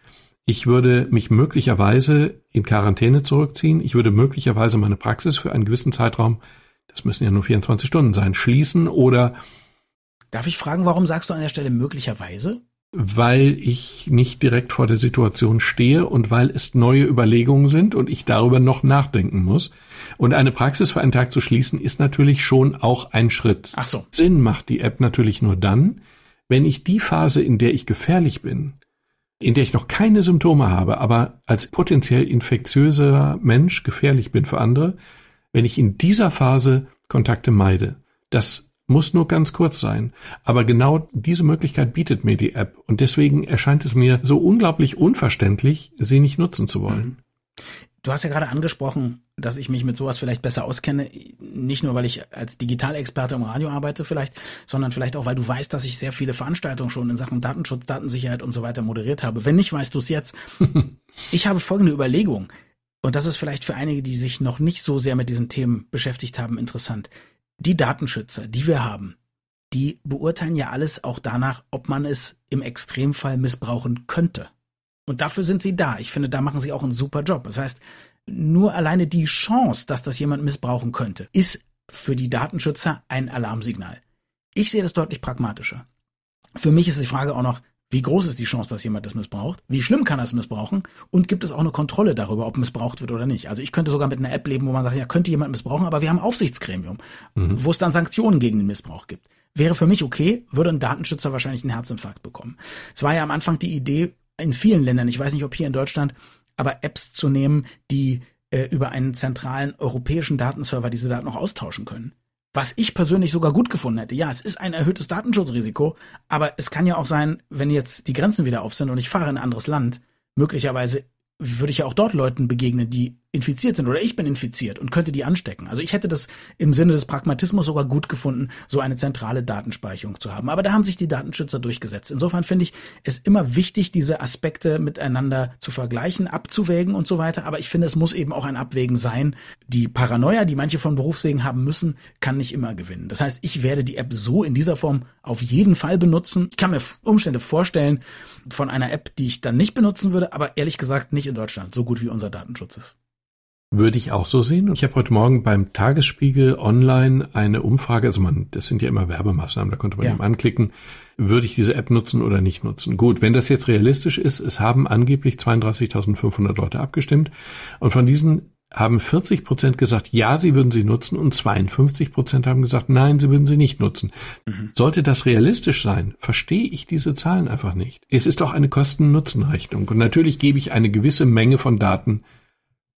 Ich 0.45 0.65
würde 0.65 1.07
mich 1.11 1.29
möglicherweise 1.29 2.41
in 2.51 2.63
Quarantäne 2.63 3.21
zurückziehen. 3.21 3.79
Ich 3.79 3.93
würde 3.93 4.11
möglicherweise 4.11 4.77
meine 4.77 4.97
Praxis 4.97 5.37
für 5.37 5.53
einen 5.53 5.65
gewissen 5.65 5.91
Zeitraum, 5.91 6.41
das 6.87 7.05
müssen 7.05 7.23
ja 7.23 7.31
nur 7.31 7.43
24 7.43 7.87
Stunden 7.87 8.13
sein, 8.13 8.33
schließen 8.33 8.87
oder 8.87 9.35
Darf 10.31 10.47
ich 10.47 10.57
fragen, 10.57 10.85
warum 10.85 11.05
sagst 11.05 11.29
du 11.29 11.33
an 11.33 11.41
der 11.41 11.49
Stelle 11.49 11.69
möglicherweise? 11.69 12.61
Weil 12.91 13.57
ich 13.59 14.07
nicht 14.07 14.43
direkt 14.43 14.73
vor 14.73 14.85
der 14.85 14.97
Situation 14.97 15.59
stehe 15.61 16.05
und 16.05 16.29
weil 16.29 16.49
es 16.49 16.75
neue 16.75 17.05
Überlegungen 17.05 17.69
sind 17.69 17.95
und 17.95 18.09
ich 18.09 18.25
darüber 18.25 18.59
noch 18.59 18.83
nachdenken 18.83 19.43
muss. 19.43 19.71
Und 20.17 20.33
eine 20.33 20.51
Praxis 20.51 20.91
für 20.91 21.01
einen 21.01 21.13
Tag 21.13 21.31
zu 21.31 21.39
schließen 21.39 21.79
ist 21.79 21.99
natürlich 21.99 22.43
schon 22.43 22.75
auch 22.75 23.11
ein 23.11 23.29
Schritt. 23.29 23.71
Ach 23.75 23.85
so. 23.85 24.05
Sinn 24.11 24.41
macht 24.41 24.67
die 24.67 24.81
App 24.81 24.99
natürlich 24.99 25.41
nur 25.41 25.55
dann, 25.55 26.01
wenn 26.49 26.65
ich 26.65 26.83
die 26.83 26.99
Phase, 26.99 27.41
in 27.41 27.57
der 27.57 27.73
ich 27.73 27.85
gefährlich 27.85 28.41
bin, 28.41 28.73
in 29.39 29.53
der 29.53 29.63
ich 29.63 29.73
noch 29.73 29.87
keine 29.87 30.21
Symptome 30.21 30.69
habe, 30.69 30.99
aber 30.99 31.41
als 31.45 31.67
potenziell 31.67 32.23
infektiöser 32.23 33.39
Mensch 33.41 33.83
gefährlich 33.83 34.31
bin 34.33 34.45
für 34.45 34.59
andere, 34.59 34.97
wenn 35.53 35.63
ich 35.63 35.77
in 35.77 35.97
dieser 35.97 36.29
Phase 36.29 36.87
Kontakte 37.07 37.51
meide. 37.51 37.95
Das 38.29 38.70
muss 38.91 39.13
nur 39.13 39.27
ganz 39.27 39.53
kurz 39.53 39.79
sein. 39.79 40.13
Aber 40.43 40.63
genau 40.63 41.07
diese 41.11 41.43
Möglichkeit 41.43 41.93
bietet 41.93 42.23
mir 42.23 42.37
die 42.37 42.53
App 42.53 42.77
und 42.87 42.99
deswegen 42.99 43.43
erscheint 43.43 43.85
es 43.85 43.95
mir 43.95 44.19
so 44.21 44.37
unglaublich 44.37 44.97
unverständlich, 44.97 45.91
sie 45.97 46.19
nicht 46.19 46.37
nutzen 46.37 46.67
zu 46.67 46.81
wollen. 46.81 47.01
Mhm. 47.01 47.17
Du 48.03 48.11
hast 48.11 48.23
ja 48.23 48.31
gerade 48.31 48.49
angesprochen, 48.49 49.21
dass 49.37 49.57
ich 49.57 49.69
mich 49.69 49.83
mit 49.83 49.95
sowas 49.95 50.17
vielleicht 50.17 50.41
besser 50.41 50.65
auskenne. 50.65 51.11
Nicht 51.39 51.83
nur, 51.83 51.93
weil 51.93 52.05
ich 52.05 52.33
als 52.33 52.57
Digitalexperte 52.57 53.35
im 53.35 53.43
Radio 53.43 53.69
arbeite 53.69 54.05
vielleicht, 54.05 54.33
sondern 54.65 54.91
vielleicht 54.91 55.15
auch, 55.15 55.27
weil 55.27 55.35
du 55.35 55.47
weißt, 55.47 55.71
dass 55.71 55.83
ich 55.83 55.99
sehr 55.99 56.11
viele 56.11 56.33
Veranstaltungen 56.33 56.89
schon 56.89 57.11
in 57.11 57.17
Sachen 57.17 57.41
Datenschutz, 57.41 57.85
Datensicherheit 57.85 58.41
und 58.41 58.53
so 58.53 58.63
weiter 58.63 58.81
moderiert 58.81 59.21
habe. 59.21 59.45
Wenn 59.45 59.55
nicht, 59.55 59.71
weißt 59.71 59.93
du 59.93 59.99
es 59.99 60.09
jetzt. 60.09 60.33
ich 61.31 61.45
habe 61.45 61.59
folgende 61.59 61.91
Überlegung. 61.91 62.51
Und 63.03 63.15
das 63.15 63.27
ist 63.27 63.37
vielleicht 63.37 63.65
für 63.65 63.75
einige, 63.75 64.01
die 64.01 64.15
sich 64.15 64.41
noch 64.41 64.57
nicht 64.57 64.81
so 64.81 64.97
sehr 64.97 65.15
mit 65.15 65.29
diesen 65.29 65.49
Themen 65.49 65.87
beschäftigt 65.91 66.39
haben, 66.39 66.57
interessant 66.57 67.09
die 67.61 67.77
Datenschützer, 67.77 68.47
die 68.47 68.67
wir 68.67 68.83
haben, 68.83 69.15
die 69.73 69.99
beurteilen 70.03 70.55
ja 70.55 70.69
alles 70.69 71.03
auch 71.03 71.19
danach, 71.19 71.63
ob 71.71 71.87
man 71.87 72.05
es 72.05 72.37
im 72.49 72.61
Extremfall 72.61 73.37
missbrauchen 73.37 74.07
könnte. 74.07 74.49
Und 75.05 75.21
dafür 75.21 75.43
sind 75.43 75.61
sie 75.61 75.75
da. 75.75 75.99
Ich 75.99 76.11
finde, 76.11 76.29
da 76.29 76.41
machen 76.41 76.59
sie 76.59 76.71
auch 76.71 76.83
einen 76.83 76.93
super 76.93 77.21
Job. 77.21 77.43
Das 77.45 77.57
heißt, 77.57 77.79
nur 78.27 78.73
alleine 78.73 79.07
die 79.07 79.25
Chance, 79.25 79.85
dass 79.85 80.03
das 80.03 80.19
jemand 80.19 80.43
missbrauchen 80.43 80.91
könnte, 80.91 81.29
ist 81.33 81.59
für 81.89 82.15
die 82.15 82.29
Datenschützer 82.29 83.03
ein 83.07 83.29
Alarmsignal. 83.29 84.01
Ich 84.53 84.71
sehe 84.71 84.83
das 84.83 84.93
deutlich 84.93 85.21
pragmatischer. 85.21 85.85
Für 86.55 86.71
mich 86.71 86.87
ist 86.87 86.99
die 86.99 87.05
Frage 87.05 87.35
auch 87.35 87.41
noch, 87.41 87.61
wie 87.91 88.01
groß 88.01 88.25
ist 88.25 88.39
die 88.39 88.45
Chance, 88.45 88.69
dass 88.69 88.83
jemand 88.83 89.05
das 89.05 89.15
missbraucht? 89.15 89.61
Wie 89.67 89.81
schlimm 89.81 90.05
kann 90.05 90.19
er 90.19 90.23
es 90.23 90.33
missbrauchen? 90.33 90.83
Und 91.09 91.27
gibt 91.27 91.43
es 91.43 91.51
auch 91.51 91.59
eine 91.59 91.71
Kontrolle 91.71 92.15
darüber, 92.15 92.47
ob 92.47 92.57
missbraucht 92.57 93.01
wird 93.01 93.11
oder 93.11 93.25
nicht? 93.25 93.49
Also 93.49 93.61
ich 93.61 93.73
könnte 93.73 93.91
sogar 93.91 94.07
mit 94.07 94.19
einer 94.19 94.31
App 94.31 94.47
leben, 94.47 94.65
wo 94.65 94.71
man 94.71 94.83
sagt, 94.83 94.95
ja, 94.95 95.05
könnte 95.05 95.29
jemand 95.29 95.51
missbrauchen, 95.51 95.85
aber 95.85 96.01
wir 96.01 96.09
haben 96.09 96.19
ein 96.19 96.23
Aufsichtsgremium, 96.23 96.97
mhm. 97.35 97.63
wo 97.63 97.69
es 97.69 97.77
dann 97.77 97.91
Sanktionen 97.91 98.39
gegen 98.39 98.57
den 98.57 98.67
Missbrauch 98.67 99.07
gibt. 99.07 99.27
wäre 99.53 99.75
für 99.75 99.87
mich 99.87 100.03
okay, 100.03 100.45
würde 100.51 100.69
ein 100.69 100.79
Datenschützer 100.79 101.33
wahrscheinlich 101.33 101.63
einen 101.63 101.73
Herzinfarkt 101.73 102.23
bekommen. 102.23 102.57
Es 102.95 103.03
war 103.03 103.13
ja 103.13 103.23
am 103.23 103.31
Anfang 103.31 103.59
die 103.59 103.75
Idee 103.75 104.15
in 104.39 104.53
vielen 104.53 104.83
Ländern, 104.83 105.09
ich 105.09 105.19
weiß 105.19 105.33
nicht, 105.33 105.43
ob 105.43 105.53
hier 105.53 105.67
in 105.67 105.73
Deutschland, 105.73 106.13
aber 106.55 106.83
Apps 106.83 107.11
zu 107.11 107.27
nehmen, 107.27 107.65
die 107.91 108.21
äh, 108.51 108.65
über 108.65 108.89
einen 108.89 109.13
zentralen 109.13 109.75
europäischen 109.77 110.37
Datenserver 110.37 110.89
diese 110.89 111.09
Daten 111.09 111.25
noch 111.25 111.35
austauschen 111.35 111.85
können. 111.85 112.13
Was 112.53 112.73
ich 112.75 112.93
persönlich 112.93 113.31
sogar 113.31 113.53
gut 113.53 113.69
gefunden 113.69 113.99
hätte. 113.99 114.15
Ja, 114.15 114.29
es 114.29 114.41
ist 114.41 114.59
ein 114.59 114.73
erhöhtes 114.73 115.07
Datenschutzrisiko, 115.07 115.95
aber 116.27 116.53
es 116.57 116.69
kann 116.69 116.85
ja 116.85 116.97
auch 116.97 117.05
sein, 117.05 117.41
wenn 117.49 117.69
jetzt 117.69 118.07
die 118.07 118.13
Grenzen 118.13 118.45
wieder 118.45 118.61
auf 118.61 118.73
sind 118.73 118.89
und 118.89 118.97
ich 118.97 119.09
fahre 119.09 119.29
in 119.29 119.37
ein 119.37 119.43
anderes 119.43 119.67
Land, 119.67 120.01
möglicherweise 120.35 121.05
würde 121.39 121.71
ich 121.71 121.79
ja 121.79 121.85
auch 121.85 121.93
dort 121.93 122.13
Leuten 122.13 122.47
begegnen, 122.47 122.89
die 122.89 123.20
infiziert 123.33 123.77
sind 123.77 123.87
oder 123.87 124.01
ich 124.01 124.17
bin 124.17 124.25
infiziert 124.25 124.77
und 124.77 124.91
könnte 124.91 125.13
die 125.13 125.23
anstecken. 125.23 125.67
Also 125.67 125.81
ich 125.81 125.93
hätte 125.93 126.09
das 126.09 126.27
im 126.57 126.73
Sinne 126.73 126.91
des 126.91 127.05
Pragmatismus 127.05 127.65
sogar 127.65 127.85
gut 127.85 128.09
gefunden, 128.09 128.49
so 128.67 128.81
eine 128.81 128.97
zentrale 128.97 129.41
Datenspeicherung 129.41 130.19
zu 130.19 130.35
haben. 130.35 130.49
Aber 130.49 130.63
da 130.63 130.73
haben 130.73 130.83
sich 130.83 130.97
die 130.97 131.07
Datenschützer 131.07 131.59
durchgesetzt. 131.59 132.11
Insofern 132.11 132.43
finde 132.43 132.63
ich 132.63 132.73
es 133.03 133.19
immer 133.19 133.55
wichtig, 133.55 133.93
diese 133.93 134.19
Aspekte 134.19 134.79
miteinander 134.79 135.53
zu 135.59 135.71
vergleichen, 135.71 136.27
abzuwägen 136.27 136.93
und 136.93 137.07
so 137.07 137.17
weiter. 137.17 137.45
Aber 137.45 137.59
ich 137.59 137.69
finde, 137.69 137.87
es 137.87 137.95
muss 137.95 138.11
eben 138.11 138.33
auch 138.33 138.43
ein 138.43 138.57
Abwägen 138.57 138.97
sein. 138.97 139.37
Die 139.67 139.87
Paranoia, 139.87 140.43
die 140.43 140.57
manche 140.57 140.77
von 140.77 140.95
Berufswegen 140.95 141.45
haben 141.45 141.63
müssen, 141.63 141.95
kann 142.19 142.35
nicht 142.35 142.53
immer 142.53 142.75
gewinnen. 142.75 143.07
Das 143.07 143.21
heißt, 143.21 143.39
ich 143.41 143.63
werde 143.63 143.85
die 143.85 143.95
App 143.95 144.11
so 144.11 144.43
in 144.43 144.53
dieser 144.53 144.75
Form 144.75 145.03
auf 145.21 145.41
jeden 145.41 145.75
Fall 145.75 145.97
benutzen. 145.97 146.49
Ich 146.51 146.57
kann 146.57 146.71
mir 146.71 146.81
Umstände 147.03 147.39
vorstellen 147.39 148.03
von 148.49 148.69
einer 148.69 148.91
App, 148.91 149.15
die 149.15 149.27
ich 149.27 149.39
dann 149.39 149.55
nicht 149.55 149.73
benutzen 149.73 150.11
würde, 150.11 150.33
aber 150.33 150.57
ehrlich 150.57 150.77
gesagt 150.77 151.13
nicht 151.13 151.27
in 151.27 151.35
Deutschland, 151.35 151.73
so 151.73 151.85
gut 151.85 152.01
wie 152.01 152.09
unser 152.09 152.29
Datenschutz 152.29 152.75
ist. 152.75 152.97
Würde 153.73 153.97
ich 153.97 154.11
auch 154.11 154.25
so 154.25 154.41
sehen. 154.41 154.69
Ich 154.73 154.83
habe 154.83 154.95
heute 154.95 155.13
Morgen 155.13 155.43
beim 155.43 155.71
Tagesspiegel 155.71 156.59
online 156.59 157.29
eine 157.31 157.61
Umfrage, 157.61 158.07
also 158.07 158.19
man, 158.19 158.47
das 158.51 158.67
sind 158.67 158.81
ja 158.81 158.89
immer 158.89 159.07
Werbemaßnahmen, 159.07 159.71
da 159.71 159.77
konnte 159.77 159.95
man 159.95 160.07
ja. 160.07 160.11
eben 160.11 160.21
anklicken, 160.21 160.73
würde 161.15 161.47
ich 161.47 161.55
diese 161.55 161.75
App 161.75 161.89
nutzen 161.89 162.21
oder 162.21 162.41
nicht 162.41 162.65
nutzen. 162.65 162.97
Gut, 162.97 163.21
wenn 163.21 163.31
das 163.31 163.47
jetzt 163.47 163.69
realistisch 163.69 164.17
ist, 164.17 164.41
es 164.41 164.59
haben 164.59 164.89
angeblich 164.89 165.35
32.500 165.35 166.53
Leute 166.57 166.81
abgestimmt 166.81 167.31
und 167.79 167.91
von 167.91 168.05
diesen 168.05 168.51
haben 168.73 168.99
40 168.99 169.45
Prozent 169.45 169.77
gesagt, 169.77 170.09
ja, 170.11 170.37
sie 170.37 170.53
würden 170.53 170.71
sie 170.71 170.83
nutzen 170.83 171.17
und 171.17 171.33
52 171.33 172.11
Prozent 172.11 172.47
haben 172.47 172.61
gesagt, 172.61 172.89
nein, 172.89 173.19
sie 173.19 173.29
würden 173.29 173.47
sie 173.47 173.57
nicht 173.57 173.79
nutzen. 173.79 174.11
Mhm. 174.45 174.71
Sollte 174.75 175.01
das 175.01 175.25
realistisch 175.25 175.83
sein, 175.83 176.15
verstehe 176.19 176.67
ich 176.67 176.87
diese 176.87 177.15
Zahlen 177.15 177.47
einfach 177.47 177.73
nicht. 177.73 178.03
Es 178.09 178.27
ist 178.27 178.41
doch 178.41 178.51
eine 178.51 178.67
Kosten-Nutzen-Rechnung 178.67 179.87
und 179.87 179.97
natürlich 179.97 180.39
gebe 180.39 180.57
ich 180.57 180.73
eine 180.73 180.89
gewisse 180.89 181.25
Menge 181.25 181.57
von 181.57 181.79
Daten 181.79 182.23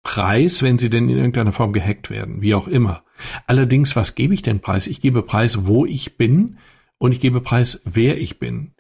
Preis, 0.04 0.64
wenn 0.64 0.78
sie 0.78 0.90
denn 0.90 1.10
in 1.10 1.18
irgendeiner 1.18 1.52
Form 1.52 1.74
gehackt 1.74 2.10
werden, 2.10 2.42
wie 2.42 2.56
auch 2.56 2.68
immer. 2.68 3.04
Allerdings, 3.48 3.96
was 3.96 4.16
gebe 4.16 4.34
ich 4.34 4.42
denn 4.42 4.60
Preis? 4.60 4.88
Ich 4.88 5.02
gebe 5.02 5.22
Preis, 5.22 5.68
wo 5.68 5.86
ich 5.86 6.18
bin 6.18 6.58
und 6.98 7.12
ich 7.12 7.20
gebe 7.20 7.42
Preis, 7.42 7.82
wer 7.86 8.20
ich 8.20 8.40
bin. 8.40 8.74